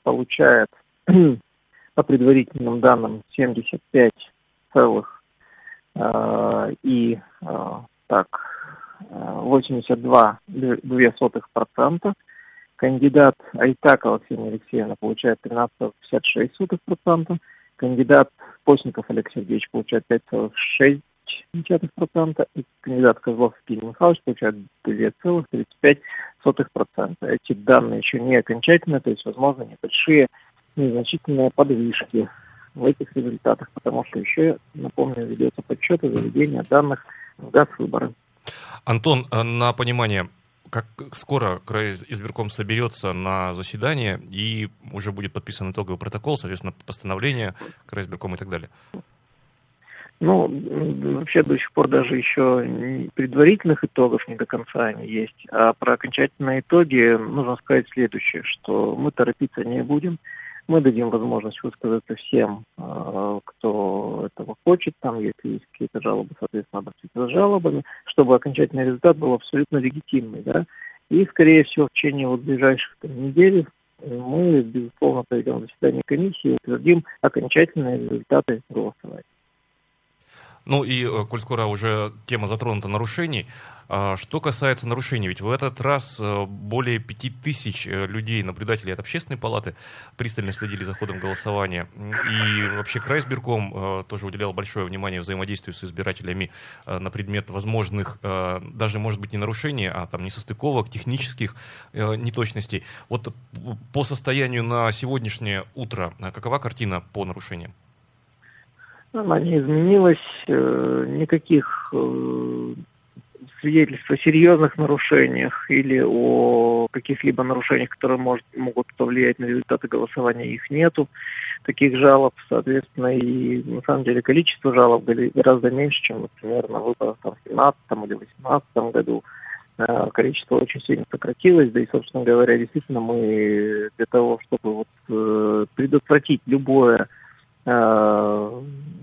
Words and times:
получает 0.03 0.67
по 1.95 2.03
предварительным 2.03 2.81
данным 2.81 3.21
75 3.31 4.11
целых 4.73 5.15
и 6.83 7.19
так 8.07 8.27
82 9.09 10.39
две 10.47 11.11
сотых 11.17 11.49
процента. 11.51 12.13
Кандидат 12.75 13.35
Айтакова 13.57 14.19
Ксения 14.19 14.51
Алексеевна 14.51 14.95
получает 14.99 15.39
13,56 15.43 16.51
сотых 16.53 16.79
процента. 16.85 17.39
Кандидат 17.79 18.29
Постников 18.65 19.05
Олег 19.09 19.31
Сергеевич 19.33 19.69
получает 19.71 20.03
5,6%, 20.11 22.45
и 22.55 22.65
кандидат 22.81 23.21
Козлов 23.21 23.53
Евгений 23.67 23.89
Михайлович 23.89 24.19
получает 24.25 24.55
2,35%. 24.85 27.15
Эти 27.21 27.53
данные 27.53 27.99
еще 27.99 28.19
не 28.19 28.35
окончательные, 28.35 28.99
то 28.99 29.09
есть, 29.09 29.23
возможно, 29.25 29.63
небольшие, 29.63 30.27
незначительные 30.75 31.51
подвижки 31.55 32.29
в 32.75 32.85
этих 32.85 33.15
результатах, 33.15 33.71
потому 33.73 34.03
что 34.05 34.19
еще, 34.19 34.57
напомню, 34.73 35.25
ведется 35.25 35.61
подсчет 35.61 36.03
и 36.03 36.09
заведение 36.09 36.63
данных 36.69 37.05
в 37.37 37.49
газ 37.49 37.69
выборы. 37.77 38.11
Антон, 38.83 39.25
э, 39.31 39.41
на 39.41 39.71
понимание, 39.73 40.27
как 40.69 40.85
скоро 41.13 41.59
край 41.59 41.89
избирком 42.07 42.49
соберется 42.49 43.13
на 43.13 43.53
заседание 43.53 44.19
и 44.29 44.69
уже 44.91 45.11
будет 45.11 45.33
подписан 45.33 45.71
итоговый 45.71 45.97
протокол, 45.97 46.37
соответственно, 46.37 46.73
постановление 46.85 47.53
край 47.85 48.03
избирком 48.03 48.35
и 48.35 48.37
так 48.37 48.49
далее? 48.49 48.69
Ну, 50.21 50.49
вообще 51.17 51.43
до 51.43 51.57
сих 51.57 51.71
пор 51.71 51.87
даже 51.87 52.17
еще 52.17 53.09
предварительных 53.13 53.85
итогов 53.85 54.27
не 54.27 54.35
до 54.35 54.45
конца 54.45 54.87
они 54.87 55.07
есть. 55.07 55.45
А 55.49 55.71
про 55.73 55.93
окончательные 55.93 56.59
итоги 56.59 57.15
нужно 57.17 57.55
сказать 57.57 57.87
следующее, 57.93 58.43
что 58.43 58.95
мы 58.95 59.11
торопиться 59.11 59.63
не 59.63 59.81
будем. 59.81 60.19
Мы 60.69 60.81
дадим 60.81 61.09
возможность 61.09 61.63
высказаться 61.63 62.13
всем, 62.13 62.63
а, 62.77 63.39
кто 63.43 64.27
этого 64.27 64.55
хочет. 64.63 64.93
Там, 65.01 65.19
если 65.19 65.33
есть 65.53 65.65
какие-то 65.71 65.99
жалобы, 65.99 66.29
соответственно, 66.39 66.81
обратиться 66.81 67.19
за 67.19 67.27
жалобами, 67.27 67.81
чтобы 68.05 68.35
окончательный 68.35 68.85
результат 68.85 69.17
был 69.17 69.33
абсолютно 69.33 69.77
легитимный. 69.77 70.43
Да? 70.43 70.65
И, 71.09 71.25
скорее 71.25 71.63
всего, 71.63 71.87
в 71.87 71.93
течение 71.93 72.27
вот 72.27 72.41
ближайших 72.41 72.97
там, 73.01 73.19
недель 73.19 73.65
мы, 74.05 74.61
безусловно, 74.61 75.23
проведем 75.27 75.61
заседание 75.61 76.03
комиссии 76.05 76.51
и 76.51 76.57
утвердим 76.61 77.03
окончательные 77.21 77.97
результаты 77.97 78.61
голосования. 78.69 79.23
Ну 80.69 80.83
и, 80.83 81.03
э, 81.03 81.25
коль 81.25 81.41
скоро 81.41 81.65
уже 81.65 82.13
тема 82.27 82.45
затронута 82.45 82.87
нарушений, 82.87 83.47
а, 83.87 84.17
что 84.17 84.39
касается 84.39 84.87
нарушений, 84.87 85.27
ведь 85.27 85.41
в 85.41 85.49
этот 85.49 85.81
раз 85.81 86.17
э, 86.19 86.45
более 86.45 86.99
пяти 86.99 87.31
тысяч 87.31 87.87
э, 87.87 88.05
людей, 88.05 88.43
наблюдателей 88.43 88.93
от 88.93 88.99
общественной 88.99 89.37
палаты, 89.39 89.75
пристально 90.15 90.51
следили 90.51 90.83
за 90.83 90.93
ходом 90.93 91.19
голосования. 91.19 91.89
И 91.97 92.77
вообще 92.77 92.99
Крайсберком 92.99 94.05
тоже 94.07 94.27
уделял 94.27 94.53
большое 94.53 94.85
внимание 94.85 95.21
взаимодействию 95.21 95.73
с 95.73 95.83
избирателями 95.83 96.51
на 96.85 97.09
предмет 97.09 97.49
возможных, 97.49 98.19
даже, 98.21 98.99
может 98.99 99.19
быть, 99.19 99.31
не 99.33 99.39
нарушений, 99.39 99.87
а 99.87 100.05
там 100.05 100.23
несостыковок, 100.23 100.89
технических 100.89 101.55
неточностей. 101.93 102.83
Вот 103.09 103.33
по 103.91 104.03
состоянию 104.03 104.63
на 104.63 104.91
сегодняшнее 104.91 105.65
утро, 105.73 106.13
какова 106.19 106.59
картина 106.59 107.01
по 107.01 107.25
нарушениям? 107.25 107.73
Она 109.11 109.39
не 109.39 109.57
изменилась, 109.57 110.17
э, 110.47 111.05
никаких 111.07 111.91
э, 111.93 112.73
свидетельств 113.59 114.09
о 114.11 114.17
серьезных 114.17 114.77
нарушениях 114.77 115.65
или 115.69 115.99
о 115.99 116.87
каких-либо 116.91 117.43
нарушениях, 117.43 117.89
которые 117.89 118.19
может, 118.19 118.45
могут 118.55 118.87
повлиять 118.95 119.39
на 119.39 119.45
результаты 119.45 119.87
голосования, 119.87 120.53
их 120.53 120.69
нету. 120.69 121.07
Таких 121.63 121.97
жалоб, 121.97 122.35
соответственно, 122.47 123.17
и 123.17 123.63
на 123.63 123.81
самом 123.81 124.03
деле 124.03 124.21
количество 124.21 124.73
жалоб 124.73 125.03
гораздо 125.05 125.71
меньше, 125.71 126.01
чем, 126.03 126.21
например, 126.21 126.69
на 126.69 126.79
выборах 126.79 127.17
там, 127.23 127.33
в 127.33 127.43
2017 127.47 127.79
или 127.91 128.15
2018 128.15 128.93
году. 128.93 129.23
Э, 129.79 130.09
количество 130.13 130.57
очень 130.57 130.81
сильно 130.81 131.05
сократилось, 131.09 131.71
да 131.71 131.79
и, 131.79 131.87
собственно 131.91 132.23
говоря, 132.23 132.59
действительно 132.59 132.99
мы 132.99 133.89
для 133.97 134.05
того, 134.05 134.39
чтобы 134.45 134.85
вот, 135.07 135.67
предотвратить 135.75 136.41
любое 136.45 137.07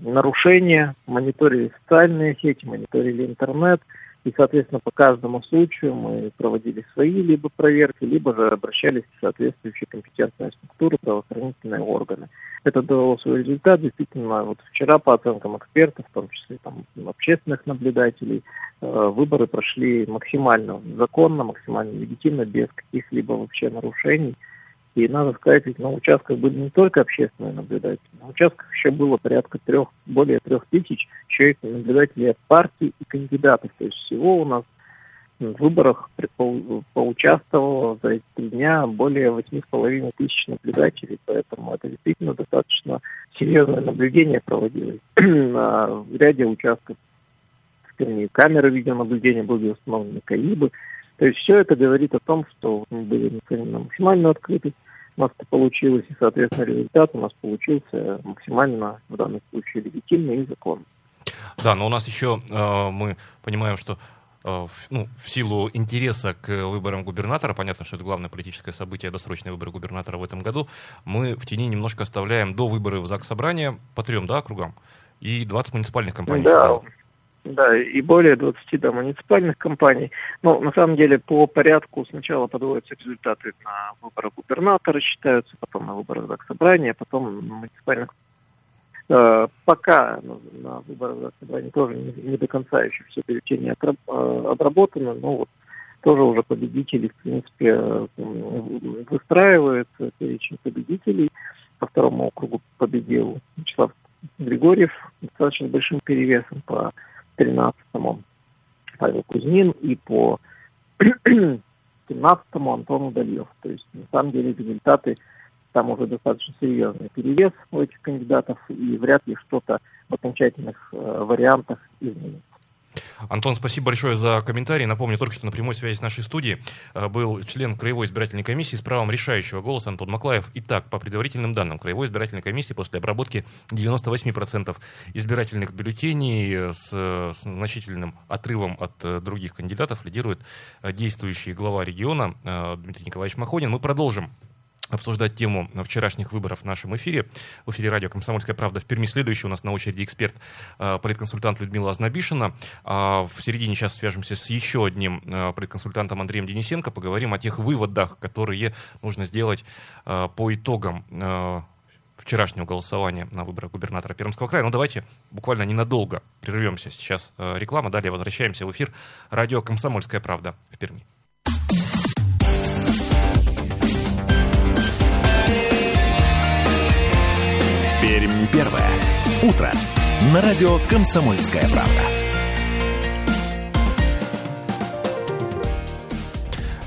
нарушения, 0.01 0.95
мониторили 1.05 1.71
социальные 1.81 2.35
сети, 2.41 2.65
мониторили 2.65 3.25
интернет, 3.25 3.81
и, 4.27 4.33
соответственно, 4.35 4.81
по 4.83 4.91
каждому 4.91 5.41
случаю 5.43 5.93
мы 5.93 6.31
проводили 6.35 6.83
свои 6.93 7.21
либо 7.21 7.49
проверки, 7.55 8.03
либо 8.03 8.35
же 8.35 8.49
обращались 8.49 9.03
в 9.03 9.21
соответствующие 9.21 9.87
компетентные 9.89 10.51
структуры, 10.51 10.97
правоохранительные 11.01 11.79
органы. 11.79 12.27
Это 12.65 12.81
дало 12.81 13.17
свой 13.19 13.39
результат. 13.43 13.79
Действительно, 13.79 14.43
вот 14.43 14.57
вчера, 14.71 14.97
по 14.97 15.13
оценкам 15.13 15.55
экспертов, 15.55 16.05
в 16.09 16.13
том 16.13 16.27
числе 16.27 16.57
там, 16.61 16.83
общественных 17.07 17.65
наблюдателей, 17.65 18.43
э, 18.81 19.11
выборы 19.15 19.47
прошли 19.47 20.05
максимально 20.07 20.81
законно, 20.97 21.45
максимально 21.45 21.97
легитимно, 21.97 22.43
без 22.43 22.67
каких-либо 22.75 23.31
вообще 23.31 23.69
нарушений. 23.69 24.35
И 24.97 25.07
надо 25.07 25.33
сказать, 25.33 25.63
ведь 25.67 25.77
на 25.77 25.91
участках 25.91 26.39
были 26.39 26.57
не 26.57 26.69
только 26.71 27.01
общественные 27.01 27.53
наблюдатели, 27.53 27.99
на 28.19 28.29
участках 28.29 28.73
еще 28.73 28.89
было 28.89 29.17
порядка 29.17 29.59
трех, 29.63 29.89
более 30.07 30.39
трех 30.39 30.65
тысяч 30.71 31.07
человек 31.27 31.59
наблюдателей 31.61 32.31
от 32.31 32.37
партий 32.47 32.95
и 32.99 33.05
кандидатов. 33.07 33.69
То 33.77 33.85
есть 33.85 33.95
всего 33.95 34.41
у 34.41 34.45
нас 34.45 34.63
в 35.39 35.53
выборах 35.59 36.09
поучаствовало 36.95 37.99
за 38.01 38.13
эти 38.13 38.23
три 38.33 38.49
дня 38.49 38.87
более 38.87 39.29
8,5 39.29 40.13
тысяч 40.17 40.47
наблюдателей, 40.47 41.19
поэтому 41.27 41.75
это 41.75 41.89
действительно 41.89 42.33
достаточно 42.33 42.99
серьезное 43.37 43.81
наблюдение 43.81 44.41
проводилось 44.43 44.99
на 45.19 46.05
ряде 46.11 46.45
участков. 46.45 46.97
Камеры 48.31 48.71
видеонаблюдения 48.71 49.43
были 49.43 49.69
установлены, 49.69 50.21
КАИБы. 50.25 50.71
То 51.17 51.25
есть 51.25 51.39
все 51.39 51.59
это 51.59 51.75
говорит 51.75 52.13
о 52.13 52.19
том, 52.19 52.45
что 52.51 52.85
мы 52.89 53.01
были 53.01 53.29
нацелены 53.29 53.71
на 53.71 53.79
максимальную 53.79 54.31
открытость, 54.31 54.75
у 55.17 55.21
нас 55.21 55.31
это 55.37 55.47
получилось, 55.49 56.05
и, 56.09 56.15
соответственно, 56.19 56.65
результат 56.65 57.09
у 57.13 57.19
нас 57.19 57.31
получился 57.41 58.21
максимально, 58.23 59.01
в 59.09 59.17
данном 59.17 59.41
случае, 59.49 59.83
легитимный 59.83 60.43
и 60.43 60.45
законный. 60.45 60.85
Да, 61.63 61.73
но 61.73 61.87
у 61.87 61.89
нас 61.89 62.07
еще 62.07 62.39
э, 62.49 62.89
мы 62.91 63.17
понимаем, 63.41 63.77
что 63.77 63.97
э, 64.43 64.67
ну, 64.91 65.07
в 65.23 65.27
силу 65.27 65.71
интереса 65.73 66.35
к 66.35 66.49
выборам 66.67 67.03
губернатора, 67.03 67.55
понятно, 67.55 67.83
что 67.83 67.95
это 67.95 68.05
главное 68.05 68.29
политическое 68.29 68.71
событие, 68.71 69.09
досрочные 69.09 69.51
выборы 69.51 69.71
губернатора 69.71 70.17
в 70.17 70.23
этом 70.23 70.41
году, 70.41 70.67
мы 71.03 71.33
в 71.33 71.47
тени 71.47 71.65
немножко 71.65 72.03
оставляем 72.03 72.53
до 72.53 72.67
выборов 72.67 73.03
в 73.03 73.07
ЗАГС 73.07 73.27
Собрания 73.27 73.75
по 73.95 74.03
трем 74.03 74.27
да, 74.27 74.37
округам 74.37 74.75
и 75.19 75.45
20 75.45 75.73
муниципальных 75.73 76.13
компаний. 76.13 76.43
Да, 76.43 76.79
да, 77.53 77.77
и 77.77 78.01
более 78.01 78.35
20 78.35 78.79
да, 78.79 78.91
муниципальных 78.91 79.57
компаний. 79.57 80.11
Но 80.41 80.59
на 80.59 80.71
самом 80.71 80.95
деле 80.95 81.19
по 81.19 81.47
порядку 81.47 82.05
сначала 82.09 82.47
подводятся 82.47 82.95
результаты 82.99 83.53
на 83.63 83.93
выборах 84.01 84.33
губернатора, 84.35 84.99
считаются, 84.99 85.55
потом 85.59 85.85
на 85.85 85.95
выборах 85.95 86.27
ЗАГС 86.27 86.47
Собрания, 86.47 86.93
потом 86.93 87.47
на 87.47 87.53
муниципальных 87.55 88.09
Э, 89.09 89.47
пока 89.63 90.19
на 90.21 90.79
выборах 90.81 91.31
собрания 91.39 91.69
тоже 91.71 91.95
не, 91.95 92.11
не 92.29 92.37
до 92.37 92.47
конца 92.47 92.83
еще 92.83 93.05
все 93.05 93.21
бюллетени 93.25 93.71
э, 93.71 94.51
отработано, 94.51 95.13
но 95.13 95.37
вот 95.37 95.49
тоже 96.01 96.21
уже 96.23 96.43
победители, 96.43 97.07
в 97.07 97.15
принципе, 97.23 97.69
э, 97.69 98.07
выстраивают 99.09 99.87
перечень 100.17 100.57
победителей. 100.61 101.29
По 101.79 101.87
второму 101.87 102.27
округу 102.27 102.59
победил 102.77 103.39
Вячеслав 103.55 103.91
Григорьев 104.39 104.91
достаточно 105.21 105.67
большим 105.67 106.01
перевесом 106.03 106.61
по 106.65 106.91
13-му 107.37 108.21
Павел 108.97 109.23
Кузьмин 109.23 109.71
и 109.81 109.95
по 109.95 110.39
17-му 110.99 112.73
Антон 112.73 113.03
Удальев. 113.03 113.47
То 113.61 113.69
есть, 113.69 113.87
на 113.93 114.03
самом 114.11 114.31
деле, 114.31 114.53
результаты 114.53 115.17
там 115.73 115.91
уже 115.91 116.07
достаточно 116.07 116.53
серьезный 116.59 117.09
перевес 117.13 117.51
у 117.71 117.81
этих 117.81 118.01
кандидатов, 118.01 118.57
и 118.69 118.97
вряд 118.97 119.25
ли 119.27 119.35
что-то 119.47 119.79
в 120.09 120.15
окончательных 120.15 120.89
э, 120.91 121.23
вариантах 121.23 121.79
изменится. 121.99 122.56
Антон, 123.29 123.55
спасибо 123.55 123.87
большое 123.87 124.15
за 124.15 124.41
комментарий. 124.45 124.85
Напомню, 124.85 125.17
только 125.17 125.33
что 125.33 125.45
на 125.45 125.51
прямой 125.51 125.73
связи 125.73 125.97
с 125.97 126.01
нашей 126.01 126.23
студией 126.23 126.61
э, 126.93 127.07
был 127.07 127.41
член 127.43 127.75
Краевой 127.77 128.05
избирательной 128.05 128.43
комиссии 128.43 128.75
с 128.75 128.81
правом 128.81 129.11
решающего 129.11 129.61
голоса 129.61 129.89
Антон 129.89 130.09
Маклаев. 130.09 130.49
Итак, 130.53 130.89
по 130.89 130.99
предварительным 130.99 131.53
данным, 131.53 131.79
Краевой 131.79 132.07
избирательной 132.07 132.41
комиссии 132.41 132.73
после 132.73 132.99
обработки 132.99 133.45
98% 133.69 134.75
избирательных 135.13 135.73
бюллетеней 135.73 136.73
с, 136.73 136.89
с 136.89 137.41
значительным 137.41 138.15
отрывом 138.27 138.77
от 138.79 138.93
э, 139.03 139.19
других 139.21 139.53
кандидатов 139.53 140.05
лидирует 140.05 140.41
действующий 140.83 141.53
глава 141.53 141.83
региона 141.83 142.35
Дмитрий 142.77 143.05
Николаевич 143.05 143.37
Махонин. 143.37 143.71
Мы 143.71 143.79
продолжим 143.79 144.29
обсуждать 144.89 145.35
тему 145.35 145.69
вчерашних 145.83 146.31
выборов 146.31 146.61
в 146.61 146.65
нашем 146.65 146.95
эфире. 146.95 147.27
В 147.65 147.71
эфире 147.71 147.89
радио 147.89 148.09
«Комсомольская 148.09 148.55
правда» 148.55 148.79
в 148.79 148.85
Перми. 148.85 149.05
Следующий 149.05 149.47
у 149.47 149.49
нас 149.49 149.63
на 149.63 149.71
очереди 149.71 150.03
эксперт, 150.03 150.35
э, 150.79 150.99
политконсультант 151.01 151.59
Людмила 151.59 151.91
Ознобишина. 151.91 152.53
А 152.83 153.27
в 153.35 153.41
середине 153.41 153.75
сейчас 153.75 153.95
свяжемся 153.95 154.35
с 154.35 154.49
еще 154.49 154.85
одним 154.85 155.21
э, 155.25 155.53
политконсультантом 155.53 156.21
Андреем 156.21 156.45
Денисенко. 156.45 156.91
Поговорим 156.91 157.33
о 157.33 157.39
тех 157.39 157.59
выводах, 157.59 158.17
которые 158.19 158.73
нужно 159.01 159.25
сделать 159.25 159.63
э, 160.05 160.29
по 160.35 160.53
итогам 160.53 161.05
вчерашнего 162.17 162.65
голосования 162.65 163.27
на 163.31 163.43
выборах 163.43 163.71
губернатора 163.71 164.13
Пермского 164.13 164.47
края. 164.47 164.63
Но 164.63 164.69
ну, 164.69 164.71
давайте 164.71 165.05
буквально 165.31 165.63
ненадолго 165.63 166.23
прервемся. 166.41 166.89
Сейчас 166.89 167.31
реклама, 167.37 167.89
далее 167.89 168.11
возвращаемся 168.11 168.65
в 168.65 168.71
эфир 168.71 168.91
радио 169.29 169.61
«Комсомольская 169.61 170.19
правда» 170.19 170.55
в 170.71 170.77
Перми. 170.77 171.05
Пермь 177.99 178.45
первое. 178.53 178.89
Утро. 179.41 179.71
На 180.31 180.39
радио 180.43 180.77
«Комсомольская 180.87 181.67
правда». 181.67 182.01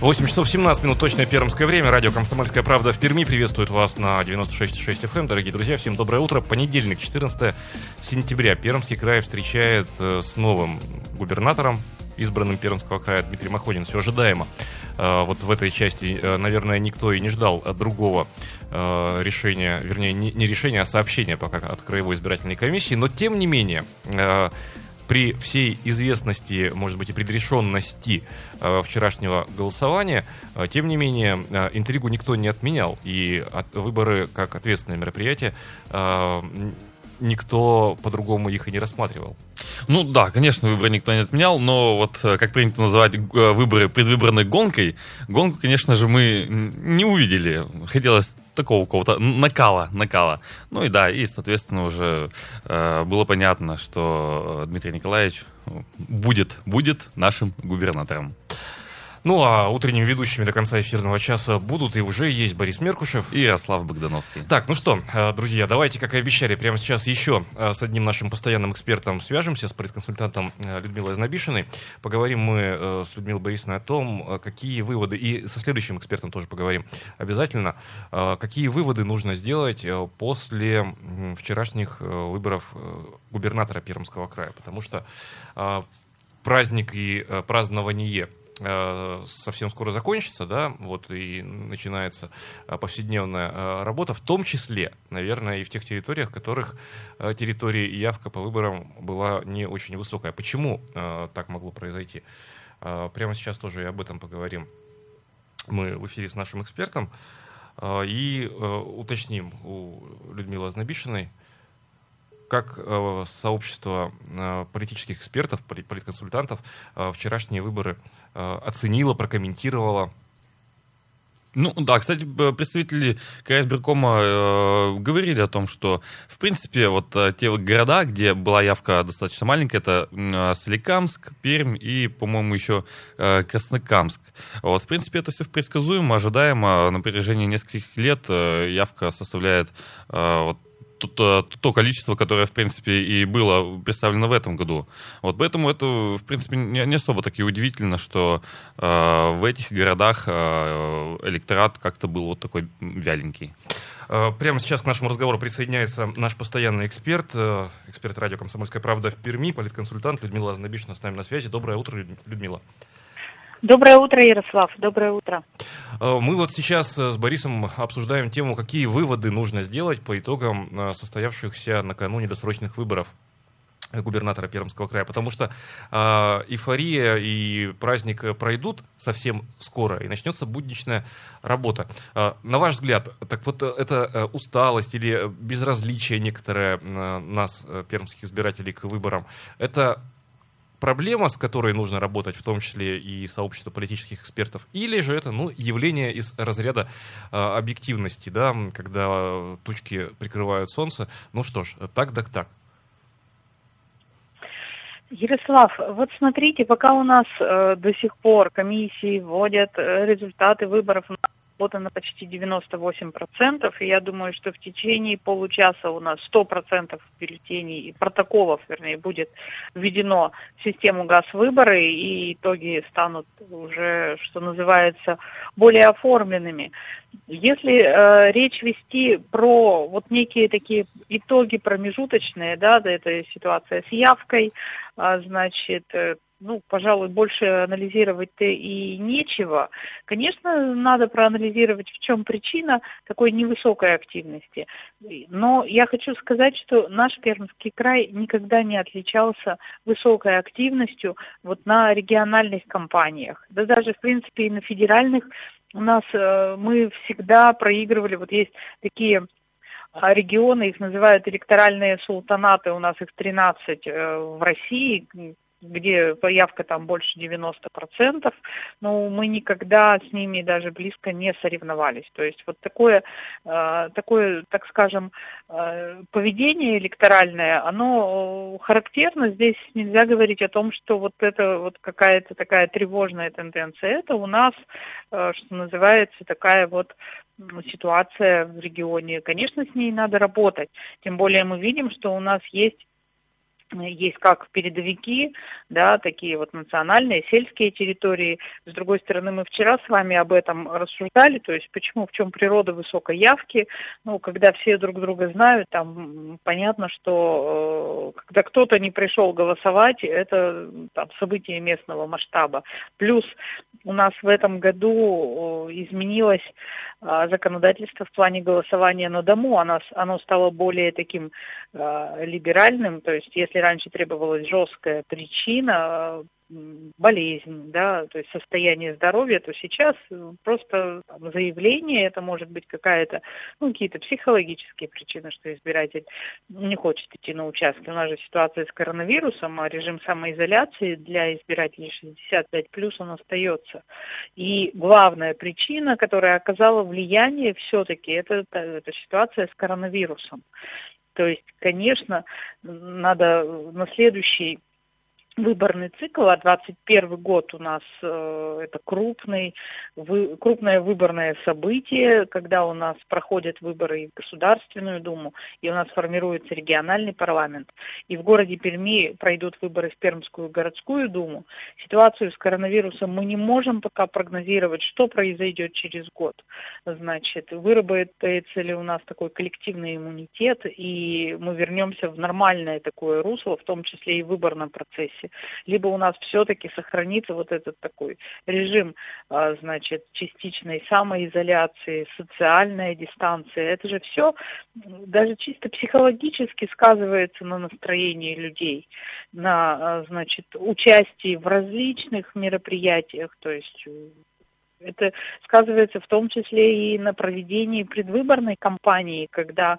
8 0.01 0.27
часов 0.27 0.49
17 0.49 0.85
минут, 0.85 1.01
точное 1.01 1.27
пермское 1.27 1.67
время. 1.67 1.91
Радио 1.91 2.13
«Комсомольская 2.13 2.63
правда» 2.63 2.93
в 2.93 2.99
Перми. 2.99 3.25
Приветствует 3.25 3.71
вас 3.71 3.99
на 3.99 4.21
96,6 4.23 5.03
FM. 5.03 5.19
Эм. 5.19 5.27
Дорогие 5.27 5.53
друзья, 5.53 5.77
всем 5.77 5.97
доброе 5.97 6.21
утро. 6.21 6.41
Понедельник, 6.41 7.01
14 7.01 7.57
сентября. 8.03 8.55
Пермский 8.55 8.95
край 8.95 9.21
встречает 9.21 9.89
э, 9.99 10.21
с 10.23 10.37
новым 10.37 10.79
губернатором, 11.15 11.81
избранным 12.21 12.57
Пермского 12.57 12.99
края 12.99 13.23
Дмитрий 13.23 13.49
Махонин. 13.49 13.85
Все 13.85 13.99
ожидаемо. 13.99 14.47
Э, 14.99 15.25
вот 15.25 15.41
в 15.43 15.51
этой 15.51 15.71
части, 15.71 16.19
э, 16.21 16.37
наверное, 16.37 16.79
никто 16.79 17.13
и 17.13 17.21
не 17.21 17.31
ждал 17.31 17.63
другого 17.75 18.27
э, 18.71 19.23
решения, 19.23 19.81
вернее, 19.83 20.13
не 20.13 20.47
решения, 20.47 20.81
а 20.81 20.85
сообщения 20.85 21.37
пока 21.37 21.59
от 21.59 21.83
Краевой 21.83 22.15
избирательной 22.15 22.57
комиссии. 22.57 22.95
Но, 22.95 23.09
тем 23.09 23.39
не 23.39 23.47
менее, 23.47 23.85
при 25.11 25.33
всей 25.33 25.77
известности, 25.83 26.71
может 26.73 26.97
быть, 26.97 27.11
и 27.11 27.13
предрешенности 27.13 28.23
э, 28.61 28.83
вчерашнего 28.85 29.45
голосования, 29.59 30.25
э, 30.55 30.69
тем 30.69 30.87
не 30.87 30.97
менее, 30.97 31.45
э, 31.51 31.71
интригу 31.73 32.07
никто 32.07 32.37
не 32.37 32.47
отменял. 32.47 32.97
И 33.03 33.45
от, 33.51 33.75
выборы, 33.75 34.29
как 34.29 34.55
ответственное 34.55 34.99
мероприятие, 34.99 35.53
э, 35.89 36.43
никто 37.21 37.97
по-другому 38.03 38.49
их 38.49 38.69
и 38.69 38.71
не 38.71 38.79
рассматривал. 38.79 39.37
Ну 39.89 40.05
да, 40.05 40.31
конечно, 40.31 40.69
выборы 40.69 40.91
никто 40.91 41.13
не 41.13 41.21
отменял, 41.21 41.59
но 41.59 41.97
вот, 41.97 42.21
э, 42.23 42.39
как 42.39 42.53
принято 42.53 42.83
называть 42.83 43.15
э, 43.15 43.19
выборы 43.53 43.89
предвыборной 43.89 44.45
гонкой, 44.45 44.97
гонку, 45.29 45.59
конечно 45.61 45.95
же, 45.95 46.09
мы 46.09 46.47
не 46.49 47.05
увидели. 47.05 47.63
Хотелось 47.87 48.33
такого 48.55 48.85
какого-то 48.85 49.19
накала, 49.19 49.89
накала. 49.93 50.41
Ну 50.71 50.85
и 50.85 50.89
да, 50.89 51.11
и, 51.11 51.27
соответственно, 51.27 51.85
уже 51.85 52.31
э, 52.65 53.05
было 53.05 53.25
понятно, 53.25 53.77
что 53.77 54.65
Дмитрий 54.67 54.93
Николаевич 54.93 55.45
будет, 55.99 56.57
будет 56.67 57.09
нашим 57.15 57.55
губернатором. 57.63 58.35
Ну 59.23 59.43
а 59.45 59.69
утренними 59.69 60.07
ведущими 60.07 60.45
до 60.45 60.53
конца 60.53 60.81
эфирного 60.81 61.19
часа 61.19 61.59
будут 61.59 61.95
и 61.95 62.01
уже 62.01 62.31
есть 62.31 62.55
Борис 62.55 62.81
Меркушев 62.81 63.35
и 63.35 63.41
Ярослав 63.41 63.85
Богдановский. 63.85 64.45
Так, 64.49 64.67
ну 64.67 64.75
что, 64.75 65.03
э, 65.13 65.35
друзья, 65.35 65.67
давайте, 65.67 66.01
как 66.01 66.15
и 66.15 66.17
обещали, 66.17 66.55
прямо 66.55 66.79
сейчас 66.79 67.07
еще 67.07 67.45
э, 67.55 67.75
с 67.75 67.83
одним 67.83 68.05
нашим 68.05 68.31
постоянным 68.31 68.73
экспертом 68.73 69.21
свяжемся, 69.21 69.69
с 69.69 69.75
предконсультантом 69.75 70.55
э, 70.59 70.81
Людмилой 70.81 71.13
Знобишиной. 71.13 71.67
Поговорим 72.01 72.39
мы 72.39 73.05
с 73.07 73.15
Людмилой 73.15 73.43
Борисовной 73.43 73.77
о 73.77 73.81
том, 73.81 74.41
какие 74.43 74.81
выводы, 74.81 75.19
и 75.19 75.47
со 75.47 75.61
следующим 75.61 75.99
экспертом 75.99 76.31
тоже 76.31 76.47
поговорим 76.47 76.87
обязательно, 77.19 77.77
какие 78.11 78.69
выводы 78.69 79.05
нужно 79.05 79.35
сделать 79.35 79.87
после 80.17 80.95
вчерашних 81.37 82.01
выборов 82.01 82.65
губернатора 83.31 83.81
Пермского 83.81 84.29
края. 84.29 84.53
Потому 84.57 84.81
что 84.81 85.05
праздник 86.43 86.95
и 86.95 87.27
празднование 87.47 88.29
совсем 88.61 89.71
скоро 89.71 89.91
закончится, 89.91 90.47
да, 90.47 90.75
вот 90.79 91.11
и 91.11 91.43
начинается 91.43 92.31
э, 92.67 92.77
повседневная 92.77 93.51
э, 93.51 93.83
работа, 93.85 94.13
в 94.13 94.21
том 94.21 94.45
числе, 94.45 94.95
наверное, 95.09 95.59
и 95.59 95.65
в 95.65 95.71
тех 95.71 95.85
территориях, 95.85 96.29
в 96.29 96.33
которых 96.33 96.77
территория 97.19 97.87
и 97.87 97.97
явка 97.97 98.31
по 98.31 98.41
выборам 98.41 98.93
была 99.01 99.43
не 99.45 99.67
очень 99.67 99.97
высокая. 99.97 100.33
Почему 100.33 100.83
так 100.95 101.49
могло 101.49 101.71
произойти? 101.71 102.23
Прямо 102.81 103.35
сейчас 103.35 103.59
тоже 103.59 103.83
и 103.83 103.87
об 103.87 104.01
этом 104.01 104.19
поговорим. 104.19 104.69
Мы 105.69 105.97
в 105.97 106.07
эфире 106.07 106.29
с 106.29 106.35
нашим 106.35 106.63
экспертом 106.63 107.11
и 107.83 108.51
уточним 108.57 109.53
у 109.65 110.03
Людмилы 110.33 110.67
Ознобишиной, 110.67 111.31
как 112.51 112.75
э, 112.77 113.25
сообщество 113.29 114.13
э, 114.29 114.67
политических 114.73 115.19
экспертов, 115.19 115.61
политконсультантов 115.63 116.61
э, 116.97 117.13
вчерашние 117.15 117.63
выборы 117.63 117.97
оценило, 118.33 119.15
прокомментировало? 119.15 120.13
Ну 121.57 121.73
да, 121.77 121.99
кстати, 121.99 122.25
представители 122.25 123.19
КСБиркома 123.43 124.21
э, 124.23 124.97
говорили 125.01 125.41
о 125.41 125.49
том, 125.49 125.67
что, 125.67 126.01
в 126.29 126.39
принципе, 126.39 126.89
вот 126.89 127.17
те 127.39 127.57
города, 127.57 128.05
где 128.05 128.35
была 128.35 128.63
явка 128.63 129.03
достаточно 129.03 129.47
маленькая, 129.47 129.79
это 129.79 130.09
э, 130.13 130.55
Соликамск, 130.55 131.33
Пермь 131.43 131.77
и, 131.77 132.07
по-моему, 132.07 132.55
еще 132.55 132.85
э, 133.19 133.43
Краснокамск. 133.43 134.21
Вот, 134.63 134.83
в 134.83 134.87
принципе, 134.87 135.19
это 135.19 135.33
все 135.33 135.45
предсказуемо, 135.45 136.17
ожидаемо. 136.17 136.89
На 136.93 137.01
протяжении 137.01 137.47
нескольких 137.47 137.97
лет 137.97 138.27
э, 138.29 138.69
явка 138.71 139.11
составляет 139.11 139.71
э, 140.09 140.45
вот, 140.45 140.57
то, 141.09 141.43
то 141.43 141.73
количество, 141.73 142.15
которое, 142.15 142.47
в 142.47 142.53
принципе, 142.53 143.03
и 143.03 143.25
было 143.25 143.79
представлено 143.81 144.29
в 144.29 144.33
этом 144.33 144.57
году. 144.57 144.89
Вот 145.23 145.39
поэтому 145.39 145.71
это, 145.71 145.87
в 145.87 146.23
принципе, 146.25 146.57
не, 146.57 146.85
не 146.87 146.97
особо 146.97 147.23
таки 147.23 147.43
удивительно, 147.43 147.99
что 147.99 148.43
э, 148.79 149.31
в 149.31 149.45
этих 149.45 149.73
городах 149.73 150.25
э, 150.27 151.19
электорат 151.25 151.79
как-то 151.79 152.09
был 152.09 152.27
вот 152.27 152.41
такой 152.41 152.69
вяленький. 152.81 153.53
Э, 154.09 154.33
прямо 154.37 154.59
сейчас 154.59 154.83
к 154.83 154.87
нашему 154.87 155.09
разговору 155.09 155.39
присоединяется 155.39 156.13
наш 156.17 156.35
постоянный 156.37 156.87
эксперт, 156.87 157.31
э, 157.35 157.69
эксперт 157.87 158.19
радио 158.19 158.39
«Комсомольская 158.39 158.83
правда» 158.83 159.11
в 159.11 159.17
Перми, 159.17 159.53
политконсультант 159.53 160.23
Людмила 160.23 160.53
Знобишина 160.55 160.95
с 160.95 161.03
нами 161.03 161.17
на 161.17 161.23
связи. 161.23 161.49
Доброе 161.49 161.77
утро, 161.77 162.05
Людмила. 162.27 162.61
Доброе 163.63 163.99
утро, 163.99 164.23
Ярослав. 164.23 164.71
Доброе 164.79 165.13
утро. 165.13 165.45
Э, 166.01 166.19
мы 166.21 166.37
вот 166.37 166.51
сейчас 166.51 166.97
с 166.97 167.17
Борисом 167.17 167.71
обсуждаем 167.77 168.31
тему, 168.31 168.55
какие 168.55 168.87
выводы 168.87 169.31
нужно 169.31 169.63
сделать 169.63 170.01
по 170.01 170.19
итогам 170.19 170.95
состоявшихся 170.95 171.83
накануне 171.83 172.27
досрочных 172.27 172.77
выборов 172.77 173.09
губернатора 173.93 174.49
Пермского 174.49 174.87
края, 174.87 175.05
потому 175.05 175.31
что 175.31 175.51
э, 175.91 175.97
эйфория 176.49 177.17
и 177.17 177.73
праздник 177.73 178.37
пройдут 178.39 178.83
совсем 178.97 179.45
скоро, 179.59 179.99
и 179.99 180.09
начнется 180.09 180.47
будничная 180.47 181.05
работа. 181.43 181.89
Э, 182.15 182.35
на 182.43 182.59
ваш 182.59 182.75
взгляд, 182.75 183.11
так 183.29 183.45
вот 183.45 183.63
это 183.63 184.27
усталость 184.33 184.95
или 184.95 185.29
безразличие 185.29 186.21
некоторое 186.21 186.79
э, 186.79 187.19
нас, 187.19 187.67
пермских 187.89 188.25
избирателей, 188.25 188.73
к 188.73 188.85
выборам, 188.85 189.27
это 189.59 190.01
проблема, 190.81 191.29
с 191.29 191.37
которой 191.37 191.73
нужно 191.75 192.01
работать, 192.01 192.37
в 192.37 192.43
том 192.43 192.61
числе 192.61 192.99
и 192.99 193.27
сообщество 193.27 193.71
политических 193.71 194.21
экспертов, 194.21 194.67
или 194.73 195.01
же 195.01 195.15
это 195.15 195.31
ну, 195.31 195.51
явление 195.57 196.13
из 196.13 196.35
разряда 196.39 196.89
э, 197.31 197.37
объективности, 197.37 198.31
да, 198.31 198.55
когда 198.75 199.57
тучки 199.65 200.09
прикрывают 200.19 200.71
солнце. 200.71 201.09
Ну 201.33 201.43
что 201.43 201.63
ж, 201.63 201.77
так 201.95 202.13
так 202.13 202.29
так. 202.29 202.49
Ярослав, 205.11 205.73
вот 205.97 206.09
смотрите, 206.19 206.65
пока 206.65 206.93
у 206.93 207.03
нас 207.03 207.27
э, 207.41 207.75
до 207.77 207.93
сих 207.95 208.17
пор 208.19 208.51
комиссии 208.51 209.19
вводят 209.19 209.71
э, 209.77 210.07
результаты 210.07 210.69
выборов 210.69 211.09
на 211.09 211.17
отработано 211.61 211.91
почти 211.91 212.27
98%, 212.27 213.73
и 213.81 213.87
я 213.87 214.01
думаю, 214.01 214.33
что 214.33 214.53
в 214.53 214.59
течение 214.59 215.19
получаса 215.19 215.91
у 215.91 216.01
нас 216.01 216.19
100% 216.33 216.99
бюллетеней 217.21 217.81
и 217.81 217.93
протоколов, 217.93 218.61
вернее, 218.69 218.97
будет 218.97 219.29
введено 219.75 220.33
в 220.57 220.65
систему 220.65 221.05
газ-выборы, 221.05 221.85
и 221.85 222.35
итоги 222.35 222.85
станут 222.91 223.27
уже, 223.51 224.17
что 224.23 224.41
называется, 224.41 225.19
более 225.57 225.89
оформленными. 225.89 226.73
Если 227.27 227.83
э, 227.83 228.33
речь 228.33 228.63
вести 228.63 229.19
про 229.31 229.89
вот 229.89 230.11
некие 230.11 230.49
такие 230.49 230.87
итоги 231.09 231.59
промежуточные, 231.59 232.57
да, 232.57 232.81
да 232.81 232.91
это 232.91 233.19
ситуация 233.35 233.83
с 233.89 233.93
явкой, 233.93 234.53
э, 234.97 235.21
значит, 235.27 235.85
ну, 236.41 236.63
пожалуй, 236.69 237.09
больше 237.09 237.45
анализировать-то 237.45 238.45
и 238.45 238.97
нечего. 238.97 239.69
Конечно, 240.07 240.75
надо 240.75 241.07
проанализировать, 241.07 241.89
в 241.91 241.99
чем 242.01 242.25
причина 242.25 242.81
такой 243.07 243.31
невысокой 243.31 243.95
активности. 243.95 244.67
Но 245.29 245.65
я 245.67 245.87
хочу 245.87 246.15
сказать, 246.15 246.57
что 246.57 246.89
наш 246.89 247.19
Пермский 247.21 247.71
край 247.75 248.09
никогда 248.09 248.63
не 248.63 248.79
отличался 248.79 249.59
высокой 249.85 250.39
активностью 250.39 251.17
вот 251.43 251.65
на 251.67 251.93
региональных 251.95 252.65
компаниях. 252.67 253.45
Да 253.51 253.67
даже, 253.67 253.93
в 253.93 254.01
принципе, 254.01 254.47
и 254.47 254.51
на 254.51 254.61
федеральных 254.63 255.25
у 255.75 255.81
нас 255.81 256.03
э, 256.13 256.57
мы 256.59 256.91
всегда 257.05 257.53
проигрывали, 257.53 258.17
вот 258.17 258.33
есть 258.33 258.53
такие 258.83 259.27
а, 259.93 260.15
регионы, 260.15 260.69
их 260.69 260.81
называют 260.81 261.27
электоральные 261.27 261.99
султанаты, 261.99 262.73
у 262.73 262.79
нас 262.79 262.95
их 263.01 263.09
13 263.15 263.87
э, 263.87 264.19
в 264.19 264.43
России, 264.43 265.07
где 265.63 266.15
появка 266.15 266.65
там 266.65 266.87
больше 266.87 267.19
90%, 267.19 268.33
но 268.81 269.09
мы 269.09 269.27
никогда 269.27 269.99
с 269.99 270.13
ними 270.13 270.43
даже 270.43 270.71
близко 270.71 271.13
не 271.13 271.35
соревновались. 271.43 272.09
То 272.15 272.23
есть 272.23 272.43
вот 272.47 272.59
такое, 272.61 273.03
э, 273.45 273.89
такое 273.95 274.45
так 274.49 274.67
скажем, 274.67 275.13
э, 275.49 276.03
поведение 276.11 276.79
электоральное, 276.79 277.65
оно 277.67 278.59
характерно. 278.63 279.31
Здесь 279.31 279.57
нельзя 279.75 280.07
говорить 280.07 280.43
о 280.43 280.49
том, 280.49 280.73
что 280.73 280.99
вот 280.99 281.15
это 281.21 281.59
вот 281.59 281.79
какая-то 281.81 282.35
такая 282.35 282.67
тревожная 282.69 283.31
тенденция. 283.31 283.99
Это 283.99 284.15
у 284.15 284.27
нас, 284.27 284.55
э, 285.13 285.33
что 285.35 285.55
называется, 285.55 286.25
такая 286.25 286.67
вот 286.67 286.95
ситуация 287.71 288.45
в 288.47 288.59
регионе. 288.61 289.21
Конечно, 289.21 289.65
с 289.65 289.75
ней 289.75 289.93
надо 289.93 290.19
работать. 290.19 290.69
Тем 291.03 291.17
более 291.17 291.45
мы 291.45 291.59
видим, 291.59 291.91
что 291.91 292.15
у 292.15 292.21
нас 292.21 292.41
есть 292.53 292.87
есть 293.73 294.19
как 294.19 294.49
передовики, 294.51 295.35
да, 295.69 295.99
такие 295.99 296.37
вот 296.37 296.53
национальные, 296.53 297.25
сельские 297.31 297.71
территории. 297.71 298.39
С 298.67 298.73
другой 298.73 298.99
стороны, 299.01 299.33
мы 299.33 299.45
вчера 299.45 299.79
с 299.79 299.89
вами 299.89 300.17
об 300.17 300.33
этом 300.33 300.71
рассуждали, 300.71 301.39
то 301.39 301.53
есть 301.53 301.69
почему, 301.73 302.07
в 302.07 302.13
чем 302.13 302.31
природа 302.31 302.73
высокой 302.73 303.19
явки. 303.19 303.69
Ну, 304.05 304.19
когда 304.19 304.53
все 304.53 304.79
друг 304.79 305.01
друга 305.01 305.29
знают, 305.29 305.69
там 305.71 306.39
понятно, 306.45 306.89
что 306.89 308.13
э, 308.17 308.21
когда 308.27 308.43
кто-то 308.43 308.79
не 308.79 308.91
пришел 308.91 309.33
голосовать, 309.33 310.03
это 310.03 310.69
там 310.95 311.09
событие 311.19 311.61
местного 311.61 312.07
масштаба. 312.07 312.63
Плюс 312.97 313.25
у 313.85 313.93
нас 313.93 314.13
в 314.23 314.29
этом 314.29 314.59
году 314.61 315.69
э, 315.69 315.73
изменилось 315.75 316.45
законодательство 317.01 318.05
в 318.05 318.13
плане 318.13 318.43
голосования 318.43 319.09
на 319.09 319.23
дому. 319.23 319.59
Оно, 319.59 319.81
оно 319.95 320.19
стало 320.19 320.51
более 320.51 320.93
таким 320.93 321.33
э, 321.73 322.25
либеральным, 322.27 323.01
то 323.01 323.13
есть 323.13 323.35
если 323.35 323.59
раньше 323.59 323.91
требовалась 323.91 324.47
жесткая 324.47 325.03
причина, 325.09 326.23
болезнь, 326.99 327.71
да, 327.71 328.07
то 328.07 328.19
есть 328.19 328.31
состояние 328.31 328.95
здоровья, 328.95 329.41
то 329.41 329.53
сейчас 329.55 329.95
просто 330.43 331.03
там, 331.07 331.33
заявление, 331.33 332.07
это 332.07 332.21
может 332.21 332.51
быть 332.51 332.67
какая-то, 332.67 333.21
ну, 333.61 333.73
какие-то 333.73 333.99
психологические 334.01 334.89
причины, 334.89 335.31
что 335.31 335.53
избиратель 335.55 336.05
не 336.49 336.77
хочет 336.77 337.09
идти 337.15 337.33
на 337.35 337.47
участки. 337.47 337.89
У 337.89 337.95
нас 337.95 338.11
же 338.11 338.17
ситуация 338.27 338.65
с 338.65 338.73
коронавирусом, 338.73 339.61
а 339.61 339.69
режим 339.69 340.01
самоизоляции 340.01 340.97
для 340.97 341.35
избирателей 341.35 341.93
65 342.01 342.71
плюс 342.71 343.01
он 343.01 343.11
остается. 343.11 343.83
И 344.35 344.71
главная 344.75 345.35
причина, 345.35 345.97
которая 345.97 346.37
оказала 346.37 346.83
влияние 346.83 347.55
все-таки, 347.55 348.13
это, 348.13 348.45
это 348.51 348.93
ситуация 349.05 349.47
с 349.47 349.55
коронавирусом. 349.55 350.43
То 351.15 351.27
есть, 351.27 351.45
конечно, 351.59 352.25
надо 352.63 353.45
на 353.73 353.87
следующий 353.95 354.59
выборный 355.37 355.91
цикл, 355.99 356.29
а 356.29 356.37
21 356.37 357.17
год 357.17 357.55
у 357.55 357.59
нас 357.59 357.83
э, 358.03 358.61
это 358.65 358.79
крупный, 358.85 359.55
вы, 359.97 360.37
крупное 360.37 360.81
выборное 360.81 361.37
событие, 361.45 362.27
когда 362.27 362.65
у 362.67 362.75
нас 362.75 362.97
проходят 363.09 363.61
выборы 363.61 364.09
в 364.09 364.17
Государственную 364.17 365.01
Думу, 365.01 365.35
и 365.63 365.71
у 365.71 365.75
нас 365.75 365.89
формируется 365.89 366.55
региональный 366.55 367.13
парламент, 367.13 367.71
и 368.09 368.17
в 368.17 368.23
городе 368.23 368.57
Перми 368.57 369.15
пройдут 369.19 369.57
выборы 369.61 369.91
в 369.91 369.99
Пермскую 369.99 370.49
городскую 370.49 371.09
Думу. 371.09 371.45
Ситуацию 371.83 372.33
с 372.33 372.37
коронавирусом 372.37 373.11
мы 373.11 373.25
не 373.25 373.37
можем 373.37 373.81
пока 373.81 374.07
прогнозировать, 374.07 374.83
что 374.83 375.07
произойдет 375.07 375.73
через 375.75 376.07
год. 376.15 376.35
Значит, 376.85 377.51
выработается 377.53 378.63
ли 378.63 378.75
у 378.75 378.83
нас 378.83 379.01
такой 379.07 379.31
коллективный 379.31 379.97
иммунитет, 379.97 380.61
и 380.65 381.37
мы 381.39 381.55
вернемся 381.55 382.09
в 382.09 382.19
нормальное 382.19 382.81
такое 382.81 383.23
русло, 383.23 383.57
в 383.57 383.65
том 383.65 383.85
числе 383.85 384.19
и 384.19 384.23
в 384.23 384.29
выборном 384.29 384.71
процессе 384.71 385.20
либо 385.67 385.89
у 385.89 385.97
нас 385.97 386.15
все-таки 386.21 386.71
сохранится 386.75 387.35
вот 387.35 387.53
этот 387.53 387.79
такой 387.81 388.19
режим, 388.47 388.95
а, 389.29 389.55
значит, 389.57 390.05
частичной 390.13 390.85
самоизоляции, 390.89 392.07
социальная 392.17 392.95
дистанция. 392.95 393.73
Это 393.73 393.89
же 393.89 394.01
все 394.01 394.35
даже 394.75 395.37
чисто 395.37 395.69
психологически 395.69 396.69
сказывается 396.73 397.45
на 397.45 397.59
настроении 397.59 398.35
людей, 398.35 398.89
на, 399.33 399.99
а, 400.01 400.05
значит, 400.05 400.47
участии 400.55 401.37
в 401.37 401.47
различных 401.47 402.35
мероприятиях, 402.35 403.37
то 403.41 403.51
есть 403.51 403.87
это 404.81 405.13
сказывается 405.45 406.01
в 406.01 406.07
том 406.07 406.29
числе 406.29 406.95
и 406.95 406.99
на 406.99 407.15
проведении 407.15 407.83
предвыборной 407.83 408.57
кампании, 408.59 409.29
когда 409.31 409.79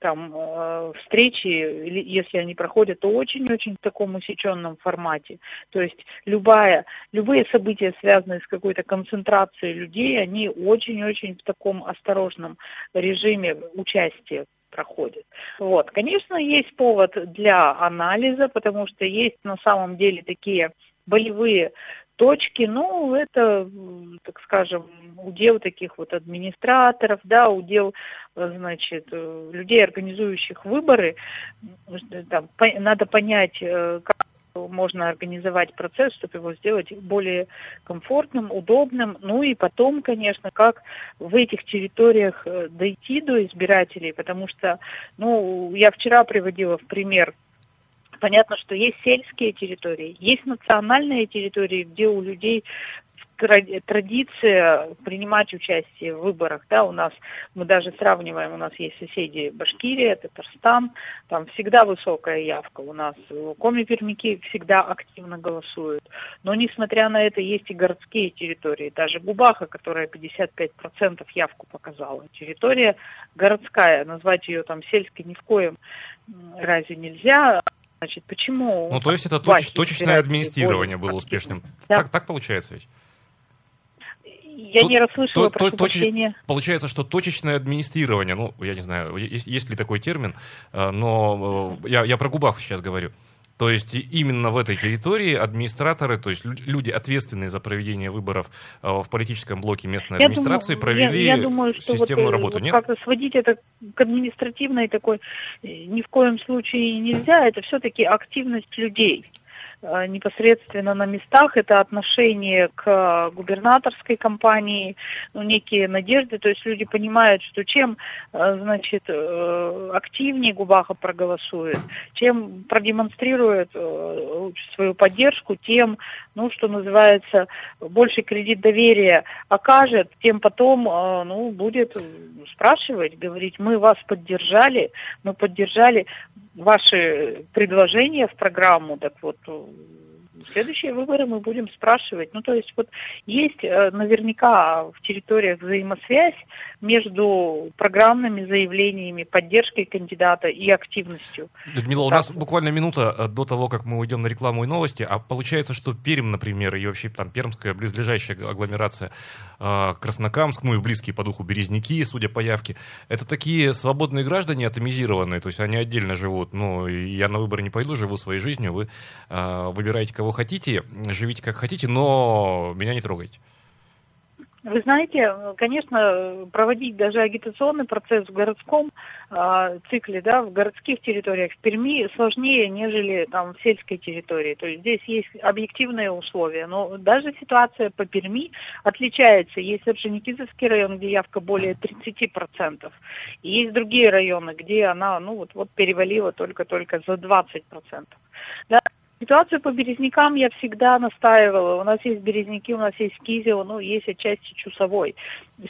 там 0.00 0.32
э, 0.34 0.92
встречи, 1.02 1.46
если 1.46 2.38
они 2.38 2.54
проходят, 2.54 3.00
то 3.00 3.08
очень-очень 3.08 3.74
в 3.74 3.82
таком 3.82 4.14
усеченном 4.14 4.76
формате. 4.76 5.38
То 5.70 5.80
есть 5.80 5.98
любая, 6.24 6.84
любые 7.12 7.46
события, 7.50 7.94
связанные 8.00 8.40
с 8.40 8.46
какой-то 8.46 8.82
концентрацией 8.82 9.74
людей, 9.74 10.20
они 10.20 10.48
очень-очень 10.48 11.36
в 11.36 11.42
таком 11.42 11.84
осторожном 11.84 12.58
режиме 12.94 13.56
участия 13.74 14.44
проходит. 14.70 15.24
Вот, 15.58 15.90
конечно, 15.90 16.36
есть 16.36 16.74
повод 16.76 17.12
для 17.32 17.72
анализа, 17.72 18.48
потому 18.48 18.86
что 18.86 19.04
есть 19.04 19.38
на 19.44 19.56
самом 19.64 19.96
деле 19.96 20.22
такие 20.22 20.70
болевые 21.06 21.72
точки, 22.18 22.64
ну, 22.64 23.14
это, 23.14 23.68
так 24.24 24.40
скажем, 24.42 24.86
удел 25.16 25.58
таких 25.60 25.96
вот 25.96 26.12
администраторов, 26.12 27.20
да, 27.24 27.48
удел, 27.48 27.94
значит, 28.34 29.06
людей, 29.10 29.78
организующих 29.78 30.64
выборы. 30.64 31.14
Там, 32.28 32.48
надо 32.78 33.06
понять, 33.06 33.58
как 33.60 34.26
можно 34.54 35.08
организовать 35.08 35.74
процесс, 35.74 36.12
чтобы 36.14 36.38
его 36.38 36.54
сделать 36.54 36.92
более 36.92 37.46
комфортным, 37.84 38.50
удобным. 38.50 39.16
Ну 39.20 39.42
и 39.42 39.54
потом, 39.54 40.02
конечно, 40.02 40.50
как 40.50 40.82
в 41.20 41.36
этих 41.36 41.62
территориях 41.64 42.42
э, 42.46 42.68
дойти 42.70 43.20
до 43.20 43.38
избирателей, 43.38 44.12
потому 44.12 44.48
что, 44.48 44.80
ну, 45.18 45.72
я 45.74 45.92
вчера 45.92 46.24
приводила 46.24 46.78
в 46.78 46.86
пример 46.86 47.34
Понятно, 48.20 48.56
что 48.56 48.74
есть 48.74 48.96
сельские 49.04 49.52
территории, 49.52 50.16
есть 50.18 50.44
национальные 50.46 51.26
территории, 51.26 51.84
где 51.84 52.08
у 52.08 52.20
людей 52.20 52.64
традиция 53.86 54.88
принимать 55.04 55.54
участие 55.54 56.14
в 56.14 56.22
выборах, 56.22 56.62
да, 56.68 56.82
у 56.82 56.90
нас, 56.90 57.12
мы 57.54 57.64
даже 57.64 57.92
сравниваем, 57.92 58.52
у 58.52 58.56
нас 58.56 58.72
есть 58.78 58.98
соседи 58.98 59.50
Башкирия, 59.50 60.16
Татарстан, 60.16 60.90
там 61.28 61.46
всегда 61.46 61.84
высокая 61.84 62.40
явка, 62.40 62.80
у 62.80 62.92
нас 62.92 63.14
коми-пермяки 63.58 64.40
всегда 64.48 64.80
активно 64.80 65.38
голосуют, 65.38 66.02
но 66.42 66.54
несмотря 66.54 67.08
на 67.08 67.22
это 67.24 67.40
есть 67.40 67.70
и 67.70 67.74
городские 67.74 68.30
территории, 68.30 68.92
даже 68.94 69.20
Губаха, 69.20 69.66
которая 69.66 70.08
55% 70.08 71.24
явку 71.34 71.66
показала, 71.70 72.26
территория 72.32 72.96
городская, 73.36 74.04
назвать 74.04 74.48
ее 74.48 74.64
там 74.64 74.82
сельской 74.90 75.24
ни 75.24 75.34
в 75.34 75.42
коем 75.42 75.78
разе 76.56 76.96
нельзя, 76.96 77.62
Значит, 77.98 78.24
почему? 78.24 78.88
Ну, 78.92 79.00
то 79.00 79.10
есть 79.10 79.26
это 79.26 79.40
точ, 79.40 79.70
точечное 79.72 80.18
администрирование 80.18 80.96
было 80.96 81.12
успешным. 81.12 81.62
Да. 81.88 81.96
Так, 81.96 82.10
так 82.10 82.26
получается 82.26 82.74
ведь? 82.74 82.88
Я 84.60 84.80
Тут, 84.80 84.90
не 84.90 84.98
расслышала, 84.98 85.50
то, 85.50 85.70
прошу 85.70 85.76
то. 85.76 86.34
Получается, 86.46 86.88
что 86.88 87.04
точечное 87.04 87.56
администрирование, 87.56 88.34
ну, 88.34 88.54
я 88.60 88.74
не 88.74 88.80
знаю, 88.80 89.16
есть, 89.16 89.46
есть 89.46 89.70
ли 89.70 89.76
такой 89.76 90.00
термин, 90.00 90.34
э, 90.72 90.90
но 90.90 91.78
э, 91.84 91.88
я, 91.88 92.04
я 92.04 92.16
про 92.16 92.28
губах 92.28 92.58
сейчас 92.58 92.80
говорю. 92.80 93.12
То 93.58 93.70
есть 93.70 93.94
именно 93.94 94.50
в 94.50 94.56
этой 94.56 94.76
территории 94.76 95.34
администраторы, 95.34 96.16
то 96.16 96.30
есть 96.30 96.44
люди, 96.44 96.90
ответственные 96.90 97.50
за 97.50 97.58
проведение 97.58 98.10
выборов 98.10 98.48
э, 98.82 98.88
в 98.88 99.10
политическом 99.10 99.60
блоке 99.60 99.88
местной 99.88 100.20
я 100.20 100.26
администрации, 100.26 100.74
думаю, 100.74 100.80
провели 100.80 101.24
я, 101.24 101.34
я 101.34 101.42
думаю, 101.42 101.74
что 101.74 101.96
системную 101.96 102.26
вот, 102.26 102.32
работу. 102.32 102.58
Нет? 102.60 102.72
Как-то 102.72 102.94
сводить 103.02 103.34
это 103.34 103.56
к 103.94 104.00
административной 104.00 104.86
такой 104.86 105.20
ни 105.62 106.02
в 106.02 106.08
коем 106.08 106.38
случае 106.40 107.00
нельзя. 107.00 107.48
Это 107.48 107.60
все-таки 107.62 108.04
активность 108.04 108.78
людей. 108.78 109.26
Э, 109.80 110.06
непосредственно 110.06 110.92
на 110.94 111.06
местах, 111.06 111.56
это 111.56 111.78
отношение 111.78 112.68
к 112.74 113.30
губернаторской 113.32 114.16
кампании, 114.16 114.96
ну, 115.34 115.42
некие 115.42 115.86
надежды, 115.86 116.38
то 116.38 116.48
есть 116.48 116.66
люди 116.66 116.84
понимают, 116.84 117.42
что 117.42 117.64
чем, 117.64 117.96
э, 118.32 118.58
значит, 118.60 119.04
э, 119.06 119.90
активнее 119.94 120.52
Губаха 120.52 120.94
проголосует, 120.94 121.78
чем 122.14 122.64
продемонстрирует 122.64 123.70
свою 124.74 124.94
поддержку, 124.94 125.54
тем, 125.54 125.98
ну, 126.34 126.50
что 126.50 126.66
называется, 126.66 127.46
больше 127.80 128.22
кредит 128.22 128.60
доверия 128.60 129.22
окажет, 129.48 130.10
тем 130.20 130.40
потом, 130.40 130.84
ну, 130.84 131.50
будет 131.50 131.96
спрашивать, 132.52 133.16
говорить, 133.18 133.58
мы 133.58 133.78
вас 133.78 133.96
поддержали, 134.08 134.90
мы 135.22 135.34
поддержали 135.34 136.06
ваши 136.58 137.44
предложения 137.52 138.26
в 138.26 138.34
программу, 138.34 138.98
так 138.98 139.14
вот 139.22 139.36
следующие 140.46 140.92
выборы 140.92 141.26
мы 141.26 141.40
будем 141.40 141.68
спрашивать. 141.70 142.34
Ну, 142.34 142.42
то 142.42 142.52
есть 142.52 142.72
вот 142.76 142.88
есть 143.26 143.62
э, 143.62 143.90
наверняка 143.90 144.84
в 144.84 145.00
территориях 145.02 145.60
взаимосвязь 145.60 146.34
между 146.80 147.70
программными 147.76 148.44
заявлениями, 148.44 149.24
поддержкой 149.24 149.84
кандидата 149.84 150.48
и 150.48 150.70
активностью. 150.70 151.48
Людмила, 151.74 152.02
у 152.02 152.10
нас 152.10 152.30
буквально 152.30 152.68
минута 152.68 153.14
э, 153.18 153.28
до 153.28 153.44
того, 153.44 153.68
как 153.68 153.84
мы 153.84 153.98
уйдем 153.98 154.22
на 154.22 154.28
рекламу 154.28 154.64
и 154.64 154.66
новости, 154.66 155.02
а 155.08 155.18
получается, 155.18 155.74
что 155.74 155.94
Пермь, 155.94 156.26
например, 156.30 156.74
и 156.76 156.86
вообще 156.86 157.08
там 157.08 157.30
Пермская 157.30 157.74
близлежащая 157.74 158.36
агломерация, 158.48 159.10
э, 159.58 159.94
Краснокамск, 160.00 160.62
ну 160.62 160.74
и 160.74 160.78
близкие 160.80 161.14
по 161.14 161.24
духу 161.24 161.42
Березники, 161.42 162.02
судя 162.04 162.28
по 162.28 162.40
явке, 162.40 162.76
это 163.08 163.26
такие 163.26 163.72
свободные 163.72 164.24
граждане 164.24 164.66
атомизированные, 164.66 165.40
то 165.40 165.48
есть 165.48 165.60
они 165.60 165.76
отдельно 165.76 166.14
живут, 166.14 166.52
ну, 166.52 166.86
я 166.86 167.28
на 167.28 167.38
выборы 167.38 167.62
не 167.62 167.70
пойду, 167.70 167.96
живу 167.96 168.16
своей 168.16 168.40
жизнью, 168.40 168.72
вы 168.72 168.88
выбираете 169.28 170.14
кого 170.14 170.27
хотите, 170.32 170.82
живите 171.08 171.42
как 171.42 171.56
хотите, 171.56 171.88
но 171.88 172.74
меня 172.76 172.94
не 172.94 173.00
трогайте. 173.00 173.38
Вы 174.64 174.82
знаете, 174.82 175.34
конечно, 175.56 176.48
проводить 176.52 176.96
даже 176.96 177.20
агитационный 177.20 177.84
процесс 177.84 178.26
в 178.28 178.32
городском 178.32 178.90
э, 179.30 179.78
цикле, 179.88 180.20
да, 180.20 180.42
в 180.42 180.52
городских 180.52 181.00
территориях 181.00 181.52
в 181.52 181.58
Перми 181.58 182.08
сложнее, 182.16 182.68
нежели 182.68 183.26
там 183.30 183.54
в 183.54 183.62
сельской 183.62 183.98
территории. 183.98 184.56
То 184.56 184.66
есть 184.66 184.80
здесь 184.80 185.00
есть 185.06 185.28
объективные 185.42 186.10
условия. 186.10 186.66
Но 186.66 186.98
даже 186.98 187.34
ситуация 187.40 187.90
по 187.90 188.04
Перми 188.04 188.50
отличается. 188.82 189.60
Есть 189.60 189.86
Орджоникидзевский 189.86 190.68
район, 190.68 190.98
где 190.98 191.12
явка 191.12 191.38
более 191.38 191.74
30%. 191.74 192.92
И 193.42 193.50
есть 193.50 193.72
другие 193.72 194.10
районы, 194.10 194.54
где 194.58 194.86
она, 194.86 195.20
ну 195.20 195.36
вот, 195.36 195.50
вот 195.54 195.70
перевалила 195.70 196.32
только-только 196.32 197.00
за 197.06 197.14
20%. 197.14 197.62
Да, 198.68 198.80
Ситуацию 199.20 199.60
по 199.60 199.72
березнякам 199.72 200.36
я 200.36 200.48
всегда 200.50 200.98
настаивала. 200.98 201.80
У 201.80 201.84
нас 201.84 201.98
есть 202.04 202.20
березняки, 202.20 202.72
у 202.72 202.78
нас 202.78 202.94
есть 202.98 203.18
Кизел, 203.24 203.64
ну, 203.64 203.80
есть 203.80 204.08
отчасти 204.08 204.54
Чусовой. 204.54 205.16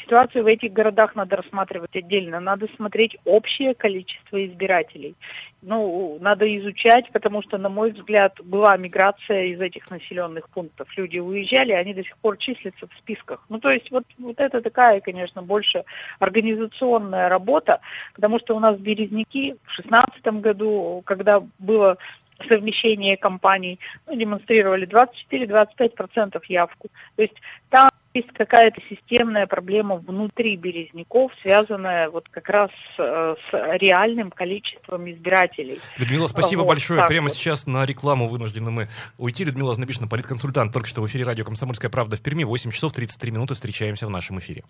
Ситуацию 0.03 0.45
в 0.45 0.47
этих 0.47 0.75
городах 0.75 1.15
надо 1.17 1.37
рассматривать 1.37 1.97
отдельно. 1.97 2.41
Надо 2.41 2.69
смотреть 2.77 3.17
общее 3.25 3.75
количество 3.75 4.45
избирателей. 4.45 5.15
Ну, 5.63 6.19
надо 6.21 6.45
изучать, 6.59 7.11
потому 7.11 7.43
что, 7.43 7.57
на 7.57 7.71
мой 7.71 7.93
взгляд, 7.93 8.35
была 8.45 8.77
миграция 8.77 9.47
из 9.47 9.61
этих 9.61 9.91
населенных 9.91 10.51
пунктов. 10.51 10.87
Люди 10.99 11.19
уезжали, 11.19 11.73
они 11.73 11.95
до 11.95 12.05
сих 12.05 12.19
пор 12.19 12.37
числятся 12.37 12.87
в 12.87 12.99
списках. 12.99 13.45
Ну, 13.49 13.59
то 13.59 13.71
есть 13.71 13.91
вот, 13.91 14.05
вот 14.19 14.39
это 14.39 14.61
такая, 14.61 15.01
конечно, 15.01 15.43
больше 15.43 15.85
организационная 16.19 17.31
работа, 17.31 17.81
потому 18.15 18.39
что 18.41 18.55
у 18.55 18.61
нас 18.61 18.79
березняки 18.79 19.55
в 19.65 19.77
2016 19.77 20.27
году, 20.43 21.03
когда 21.07 21.43
было 21.59 21.97
совмещение 22.46 23.16
компаний, 23.16 23.79
ну, 24.07 24.14
демонстрировали 24.14 24.87
24-25% 24.87 26.40
явку. 26.48 26.88
То 27.16 27.22
есть 27.22 27.35
там 27.70 27.90
есть 28.14 28.33
какая-то 28.33 28.81
системная 28.88 29.46
проблема 29.46 29.96
внутри 29.96 30.57
березняков, 30.57 31.33
связанная 31.42 32.11
вот 32.11 32.29
как 32.31 32.48
раз 32.48 32.70
э, 32.98 33.35
с 33.51 33.79
реальным 33.79 34.31
количеством 34.31 35.11
избирателей. 35.11 35.79
Людмила, 35.98 36.27
спасибо 36.27 36.61
вот, 36.61 36.68
большое. 36.68 37.07
Прямо 37.07 37.29
вот. 37.29 37.37
сейчас 37.37 37.66
на 37.66 37.85
рекламу 37.85 38.29
вынуждены 38.29 38.70
мы 38.70 38.88
уйти. 39.18 39.44
Людмила 39.44 39.74
Знобишна, 39.74 40.07
политконсультант, 40.07 40.72
только 40.72 40.88
что 40.88 41.03
в 41.03 41.07
эфире 41.07 41.24
радио 41.24 41.44
«Комсомольская 41.44 41.90
правда» 41.90 42.16
в 42.16 42.22
Перми. 42.22 42.44
8 42.44 42.70
часов 42.70 42.92
33 42.92 43.31
минуты. 43.31 43.55
Встречаемся 43.55 44.07
в 44.07 44.11
нашем 44.11 44.38
эфире. 44.38 44.62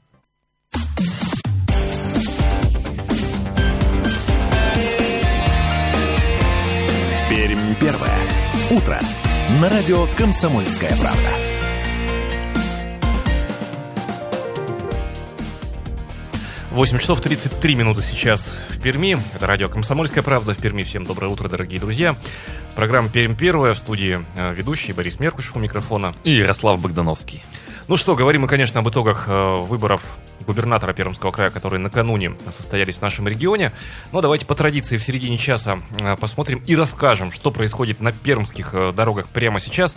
Первое. 7.81 8.19
Утро. 8.71 8.99
На 9.61 9.69
радио 9.69 10.07
«Комсомольская 10.17 10.95
правда». 10.97 11.29
Восемь 16.71 16.99
часов 16.99 17.21
33 17.21 17.75
минуты 17.75 18.03
сейчас 18.03 18.57
в 18.69 18.81
Перми. 18.81 19.17
Это 19.35 19.47
радио 19.47 19.69
«Комсомольская 19.69 20.23
правда» 20.23 20.55
в 20.55 20.59
Перми. 20.59 20.83
Всем 20.83 21.05
доброе 21.05 21.29
утро, 21.29 21.49
дорогие 21.49 21.81
друзья. 21.81 22.15
Программа 22.75 23.09
«Пермь 23.09 23.35
первая» 23.35 23.75
в 23.75 23.79
студии 23.79 24.25
э, 24.37 24.55
ведущий 24.55 24.93
Борис 24.93 25.19
Меркушев 25.19 25.57
у 25.57 25.59
микрофона. 25.59 26.15
И 26.25 26.33
Ярослав 26.33 26.81
Богдановский. 26.81 27.43
Ну 27.89 27.97
что, 27.97 28.15
говорим 28.15 28.43
мы, 28.43 28.49
конечно, 28.49 28.81
об 28.81 28.89
итогах 28.89 29.25
э, 29.29 29.57
выборов 29.57 30.03
губернатора 30.49 30.95
Пермского 30.95 31.31
края, 31.31 31.51
которые 31.51 31.79
накануне 31.79 32.33
состоялись 32.51 32.97
в 32.97 33.03
нашем 33.03 33.29
регионе. 33.29 33.71
Но 34.13 34.23
давайте 34.23 34.47
по 34.47 34.55
традиции 34.55 34.97
в 34.97 35.05
середине 35.05 35.37
часа 35.37 35.81
э, 36.01 36.17
посмотрим 36.17 36.63
и 36.67 36.75
расскажем, 36.75 37.31
что 37.31 37.51
происходит 37.51 38.01
на 38.01 38.13
пермских 38.13 38.71
э, 38.73 38.93
дорогах 38.93 39.29
прямо 39.29 39.61
сейчас. 39.61 39.97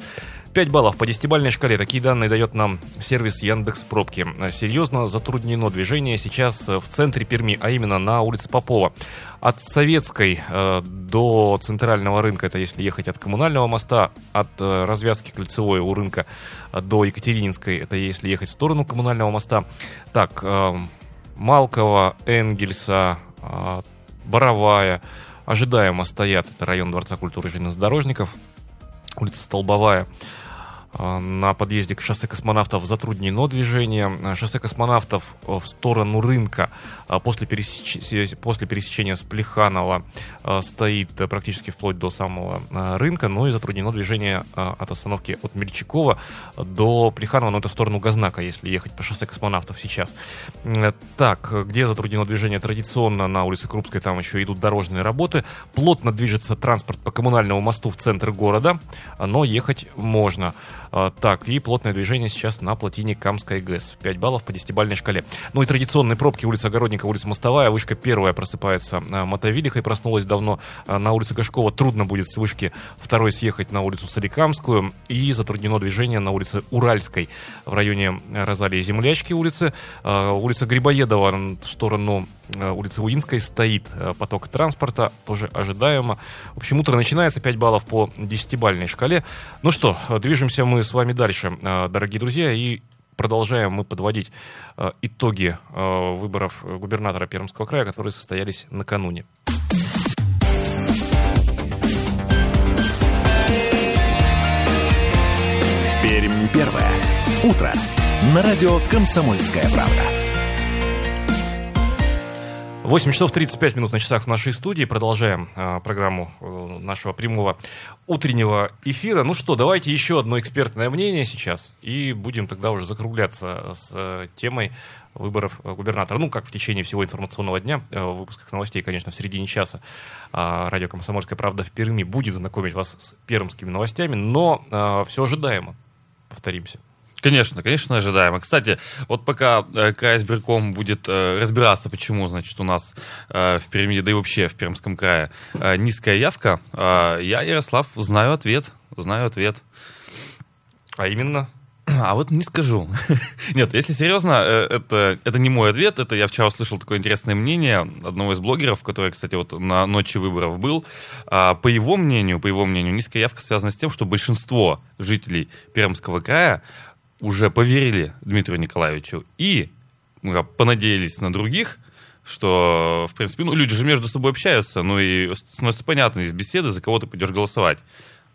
5 0.54 0.70
баллов 0.70 0.98
по 0.98 1.06
десятибальной 1.06 1.50
шкале. 1.50 1.78
Такие 1.78 2.04
данные 2.04 2.30
дает 2.30 2.54
нам 2.54 2.80
сервис 3.00 3.42
Яндекс 3.42 3.84
Пробки. 3.84 4.28
Серьезно 4.52 5.08
затруднено 5.08 5.70
движение 5.70 6.18
сейчас 6.18 6.68
в 6.68 6.84
центре 6.90 7.26
Перми, 7.26 7.58
а 7.62 7.70
именно 7.70 8.00
на 8.00 8.22
улице 8.22 8.50
Попова. 8.50 8.92
От 9.40 9.62
Советской 9.62 10.42
э, 10.50 10.82
до 10.84 11.58
центрального 11.62 12.22
рынка, 12.22 12.48
это 12.48 12.58
если 12.58 12.84
ехать 12.84 13.08
от 13.08 13.18
Коммунального 13.18 13.68
моста, 13.68 14.12
от 14.34 14.50
э, 14.60 14.84
развязки 14.84 15.32
кольцевой 15.32 15.80
у 15.80 15.94
рынка 15.94 16.26
до 16.74 17.06
Екатерининской, 17.06 17.78
это 17.78 17.96
если 17.96 18.28
ехать 18.28 18.50
в 18.50 18.52
сторону 18.52 18.84
Коммунального 18.84 19.32
моста. 19.32 19.64
Так, 20.12 20.42
э, 20.44 20.78
Малкова, 21.38 22.18
Энгельса, 22.26 23.20
э, 23.42 23.82
Боровая, 24.26 25.02
ожидаемо 25.46 26.04
стоят, 26.04 26.46
это 26.54 26.66
район 26.66 26.92
Дворца 26.92 27.16
культуры 27.16 27.50
железнодорожников, 27.50 28.30
улица 29.16 29.42
Столбовая. 29.44 30.08
А, 30.94 31.20
на 31.20 31.54
подъезде 31.54 31.96
к 31.96 32.02
шоссе 32.02 32.28
космонавтов 32.28 32.86
затруднено 32.86 33.48
движение. 33.48 34.36
Шоссе 34.36 34.60
космонавтов 34.60 35.24
в 35.46 35.64
сторону 35.66 36.22
рынка 36.22 36.70
после, 37.24 37.48
пересеч... 37.48 38.36
после 38.38 38.68
пересечения 38.68 39.16
с 39.16 39.22
Плеханова 39.22 40.04
стоит 40.62 41.10
практически 41.10 41.72
вплоть 41.72 41.98
до 41.98 42.10
самого 42.10 42.62
рынка, 42.98 43.28
но 43.28 43.48
и 43.48 43.52
затруднено 43.52 43.92
движение 43.92 44.44
от 44.56 44.92
остановки 44.92 45.38
от 45.42 45.56
Мельчакова 45.56 46.18
до 46.58 47.12
Плеханова, 47.12 47.52
но 47.52 47.60
это 47.60 47.70
в 47.70 47.72
сторону 47.72 48.00
Газнака, 48.00 48.42
если 48.42 48.70
ехать 48.70 48.94
по 48.94 49.04
шоссе 49.04 49.26
космонавтов 49.26 49.80
сейчас. 49.80 50.16
Так, 51.18 51.54
где 51.68 51.88
затруднено 51.88 52.26
движение 52.26 52.60
традиционно 52.60 53.28
на 53.28 53.44
улице 53.44 53.68
Крупской, 53.68 54.02
там 54.02 54.20
еще 54.20 54.42
идут 54.44 54.60
дорожные 54.60 55.02
работы. 55.02 55.44
Плотно 55.74 56.12
движется 56.12 56.56
транспорт 56.56 57.00
по 57.00 57.12
коммунальному 57.12 57.62
мосту 57.62 57.90
в 57.90 57.98
центр 57.98 58.32
города, 58.32 58.80
но 59.20 59.44
ехать 59.44 59.88
можно. 59.96 60.54
А, 60.92 61.10
так, 61.10 61.48
и 61.48 61.60
плотное 61.60 61.94
движение 61.94 62.30
сейчас 62.30 62.62
на 62.62 62.76
плотине 62.76 63.16
Камская 63.16 63.62
ГЭС. 63.62 63.96
5 64.02 64.18
баллов 64.18 64.44
по 64.44 64.52
10-бальной 64.52 64.96
шкале. 64.96 65.24
Ну 65.54 65.62
и 65.62 65.66
традиционные 65.66 66.18
пробки. 66.18 66.46
Улица 66.46 66.68
Огородника, 66.68 67.06
улица 67.06 67.28
Мостовая. 67.28 67.70
Вышка 67.70 67.96
первая 67.96 68.34
просыпается 68.34 69.02
а, 69.12 69.26
Мотовилихой. 69.26 69.82
Проснулась 69.82 70.26
давно. 70.26 70.60
А, 70.88 71.00
на 71.00 71.14
улице 71.14 71.34
Гашкова 71.34 71.72
трудно 71.72 72.06
будет 72.06 72.30
с 72.30 72.36
вышки 72.36 72.74
второй 72.98 73.32
съехать 73.32 73.72
на 73.72 73.82
улицу 73.82 74.08
Соликамскую. 74.08 74.92
И 75.08 75.32
затруднено 75.32 75.80
движение 75.80 76.20
на 76.20 76.32
улице 76.32 76.64
Уральской 76.72 77.30
в 77.66 77.74
районе 77.74 78.22
Розалии 78.34 78.82
Землячки 78.82 79.34
улицы. 79.34 79.74
Улица 80.04 80.66
Грибоедова 80.66 81.32
в 81.32 81.68
сторону 81.72 82.28
улицы 82.60 83.02
Уинской 83.02 83.40
стоит 83.40 83.86
поток 84.20 84.50
транспорта, 84.50 85.12
тоже 85.26 85.50
ожидаемо. 85.54 86.18
В 86.54 86.58
общем, 86.58 86.80
утро 86.80 86.98
начинается 86.98 87.40
5 87.40 87.56
баллов 87.56 87.86
по 87.86 88.10
10-бальной 88.18 88.88
шкале. 88.88 89.24
Ну 89.62 89.72
что, 89.72 89.96
движемся 90.20 90.66
мы 90.66 90.81
с 90.84 90.94
вами 90.94 91.14
дальше, 91.14 91.58
э, 91.62 91.88
дорогие 91.90 92.20
друзья, 92.20 92.52
и 92.52 92.82
продолжаем 93.16 93.74
мы 93.74 93.84
подводить 93.84 94.32
э, 94.78 94.92
итоги 95.02 95.58
э, 95.74 96.16
выборов 96.16 96.64
губернатора 96.64 97.28
Пермского 97.28 97.66
края, 97.66 97.86
которые 97.86 98.12
состоялись 98.12 98.66
накануне. 98.70 99.26
Пермь 106.04 106.48
первое. 106.54 106.92
Утро. 107.44 107.72
На 108.34 108.42
радио 108.42 108.80
«Комсомольская 108.90 109.70
правда». 109.72 110.21
8 112.84 113.12
часов 113.12 113.32
35 113.32 113.76
минут 113.76 113.92
на 113.92 114.00
часах 114.00 114.24
в 114.24 114.28
нашей 114.28 114.54
студии. 114.54 114.86
Продолжаем 114.86 115.50
э, 115.56 115.80
программу 115.84 116.32
э, 116.42 116.78
нашего 116.80 117.14
прямого 117.14 117.58
утреннего 118.08 118.72
эфира. 118.84 119.24
Ну 119.24 119.34
что, 119.34 119.56
давайте 119.56 119.94
еще 119.94 120.20
одно 120.20 120.40
экспертное 120.40 120.90
мнение 120.90 121.24
сейчас. 121.24 121.74
И 121.84 122.12
будем 122.12 122.48
тогда 122.48 122.72
уже 122.72 122.86
закругляться 122.86 123.74
с 123.76 123.92
э, 123.94 124.28
темой 124.36 124.72
выборов 125.14 125.62
э, 125.64 125.74
губернатора. 125.74 126.18
Ну, 126.18 126.30
как 126.30 126.46
в 126.46 126.52
течение 126.52 126.84
всего 126.84 127.06
информационного 127.06 127.62
дня, 127.62 127.82
э, 127.92 128.04
в 128.04 128.18
выпусках 128.18 128.52
новостей, 128.52 128.82
конечно, 128.82 129.12
в 129.12 129.16
середине 129.16 129.46
часа 129.46 129.80
э, 130.34 130.68
радио 130.70 130.90
«Комсомольская 130.90 131.38
правда» 131.38 131.64
в 131.64 131.72
Перми 131.72 132.04
будет 132.04 132.34
знакомить 132.34 132.74
вас 132.74 132.98
с 133.00 133.16
пермскими 133.28 133.70
новостями, 133.70 134.16
но 134.16 134.66
э, 134.70 135.06
все 135.08 135.24
ожидаемо. 135.24 135.76
Повторимся. 136.30 136.80
Конечно, 137.22 137.62
конечно, 137.62 137.98
ожидаемо. 137.98 138.40
Кстати, 138.40 138.80
вот 139.08 139.26
пока 139.26 139.64
э, 139.76 139.94
КСБирком 139.94 140.74
будет 140.74 141.08
э, 141.08 141.40
разбираться, 141.40 141.90
почему, 141.90 142.28
значит, 142.28 142.60
у 142.60 142.64
нас 142.64 142.96
э, 143.30 143.60
в 143.60 143.68
Перми, 143.68 144.00
да 144.00 144.10
и 144.10 144.14
вообще 144.16 144.48
в 144.48 144.56
Пермском 144.56 144.98
крае 144.98 145.32
низкая 145.78 146.16
явка, 146.16 146.60
я, 146.74 147.42
Ярослав, 147.42 147.88
знаю 147.96 148.34
ответ, 148.34 148.72
знаю 148.98 149.28
ответ. 149.28 149.58
А 150.98 151.08
именно? 151.08 151.48
А 151.86 152.16
вот 152.16 152.32
не 152.32 152.44
скажу. 152.44 152.90
Нет, 153.54 153.74
если 153.74 153.94
серьезно, 153.94 154.32
это, 154.34 155.20
это 155.24 155.40
не 155.40 155.50
мой 155.50 155.72
ответ. 155.72 156.00
Это 156.00 156.16
я 156.16 156.28
вчера 156.28 156.48
услышал 156.48 156.78
такое 156.78 156.98
интересное 156.98 157.36
мнение 157.36 157.80
одного 158.04 158.34
из 158.34 158.40
блогеров, 158.40 158.84
который, 158.84 159.12
кстати, 159.12 159.36
вот 159.36 159.58
на 159.60 159.86
ночи 159.86 160.18
выборов 160.18 160.60
был. 160.60 160.86
А, 161.28 161.54
по 161.56 161.68
его 161.68 161.98
мнению, 161.98 162.40
по 162.40 162.48
его 162.48 162.66
мнению, 162.66 162.94
низкая 162.94 163.22
явка 163.22 163.42
связана 163.42 163.72
с 163.72 163.76
тем, 163.76 163.90
что 163.90 164.06
большинство 164.06 164.82
жителей 164.98 165.50
Пермского 165.74 166.20
края 166.20 166.62
уже 167.22 167.50
поверили 167.50 168.14
Дмитрию 168.22 168.60
Николаевичу 168.60 169.26
и 169.38 169.72
понадеялись 170.58 171.20
на 171.20 171.32
других, 171.32 171.78
что, 172.24 173.08
в 173.10 173.16
принципе, 173.16 173.44
ну, 173.44 173.54
люди 173.54 173.74
же 173.74 173.84
между 173.84 174.08
собой 174.08 174.32
общаются, 174.32 174.84
ну 174.84 175.00
и 175.00 175.34
становится 175.36 175.84
понятно 175.84 176.22
из 176.22 176.34
беседы, 176.34 176.72
за 176.72 176.82
кого 176.82 177.00
ты 177.00 177.08
пойдешь 177.08 177.30
голосовать. 177.30 177.80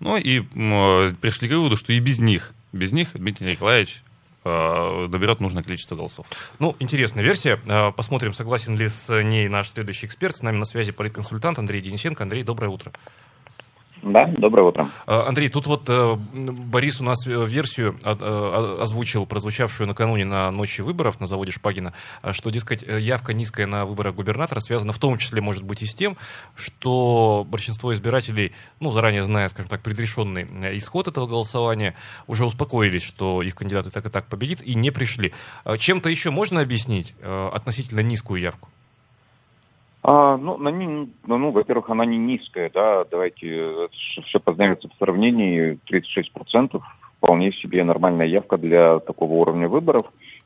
Ну 0.01 0.17
и 0.17 0.41
пришли 0.41 1.49
к 1.49 1.53
выводу, 1.53 1.77
что 1.77 1.93
и 1.93 1.99
без 1.99 2.19
них, 2.19 2.53
без 2.73 2.93
них 2.93 3.11
Дмитрий 3.15 3.53
Николаевич 3.53 4.03
э, 4.45 5.09
наберет 5.11 5.41
нужное 5.41 5.63
количество 5.63 5.97
голосов. 5.97 6.27
Ну, 6.59 6.77
интересная 6.79 7.25
версия. 7.25 7.59
Э, 7.65 7.93
посмотрим, 7.93 8.35
согласен 8.35 8.77
ли 8.77 8.89
с 8.89 9.23
ней 9.23 9.49
наш 9.49 9.71
следующий 9.71 10.07
эксперт. 10.07 10.37
С 10.37 10.43
нами 10.43 10.59
на 10.59 10.67
связи 10.67 10.93
политконсультант 10.93 11.59
Андрей 11.59 11.81
Денисенко. 11.81 12.25
Андрей, 12.25 12.43
доброе 12.43 12.69
утро. 12.69 12.93
Да, 14.03 14.27
доброе 14.27 14.63
утро. 14.69 14.89
А, 15.07 15.27
Андрей, 15.27 15.49
тут 15.49 15.67
вот 15.67 15.89
э, 15.89 16.15
Борис 16.15 17.01
у 17.01 17.05
нас 17.05 17.27
э, 17.27 17.47
версию 17.47 17.97
озвучил, 18.03 19.27
прозвучавшую 19.27 19.87
накануне 19.87 20.25
на 20.25 20.51
ночи 20.51 20.83
выборов 20.83 21.19
на 21.19 21.27
заводе 21.27 21.53
Шпагина, 21.53 21.95
что, 22.33 22.51
дескать, 22.51 22.85
э, 22.87 23.01
явка 23.01 23.33
низкая 23.33 23.67
на 23.67 23.87
выборах 23.87 24.15
губернатора 24.15 24.61
связана 24.61 24.93
в 24.93 24.99
том 24.99 25.17
числе, 25.19 25.41
может 25.41 25.63
быть, 25.63 25.83
и 25.83 25.87
с 25.87 25.95
тем, 25.95 26.17
что 26.55 27.47
большинство 27.49 27.95
избирателей, 27.95 28.53
ну, 28.81 28.93
заранее 28.93 29.23
зная, 29.23 29.49
скажем 29.49 29.69
так, 29.69 29.81
предрешенный 29.83 30.47
исход 30.77 31.09
этого 31.09 31.27
голосования, 31.27 31.95
уже 32.27 32.45
успокоились, 32.45 33.03
что 33.03 33.43
их 33.43 33.55
кандидат 33.55 33.87
и 33.87 33.91
так 33.91 34.05
и 34.07 34.11
так 34.11 34.27
победит, 34.27 34.63
и 34.63 34.75
не 34.75 34.91
пришли. 34.91 35.33
Чем-то 35.79 36.09
еще 36.09 36.31
можно 36.31 36.61
объяснить 36.61 37.15
относительно 37.23 38.01
низкую 38.01 38.41
явку? 38.41 38.69
А, 40.09 40.37
ну, 40.37 40.57
на, 40.57 40.71
ну, 40.71 41.09
ну, 41.27 41.51
во-первых, 41.51 41.91
она 41.91 42.05
не 42.07 42.17
низкая, 42.17 42.71
да, 42.73 43.05
давайте 43.11 43.89
все 43.91 44.39
познается 44.39 44.89
в 44.89 44.95
сравнении, 44.99 45.81
36% 45.91 46.81
вполне 47.17 47.51
себе 47.51 47.83
нормальная 47.83 48.27
явка 48.27 48.57
для 48.57 49.01
такого 49.01 49.33
уровня 49.33 49.69
выборов. 49.69 50.03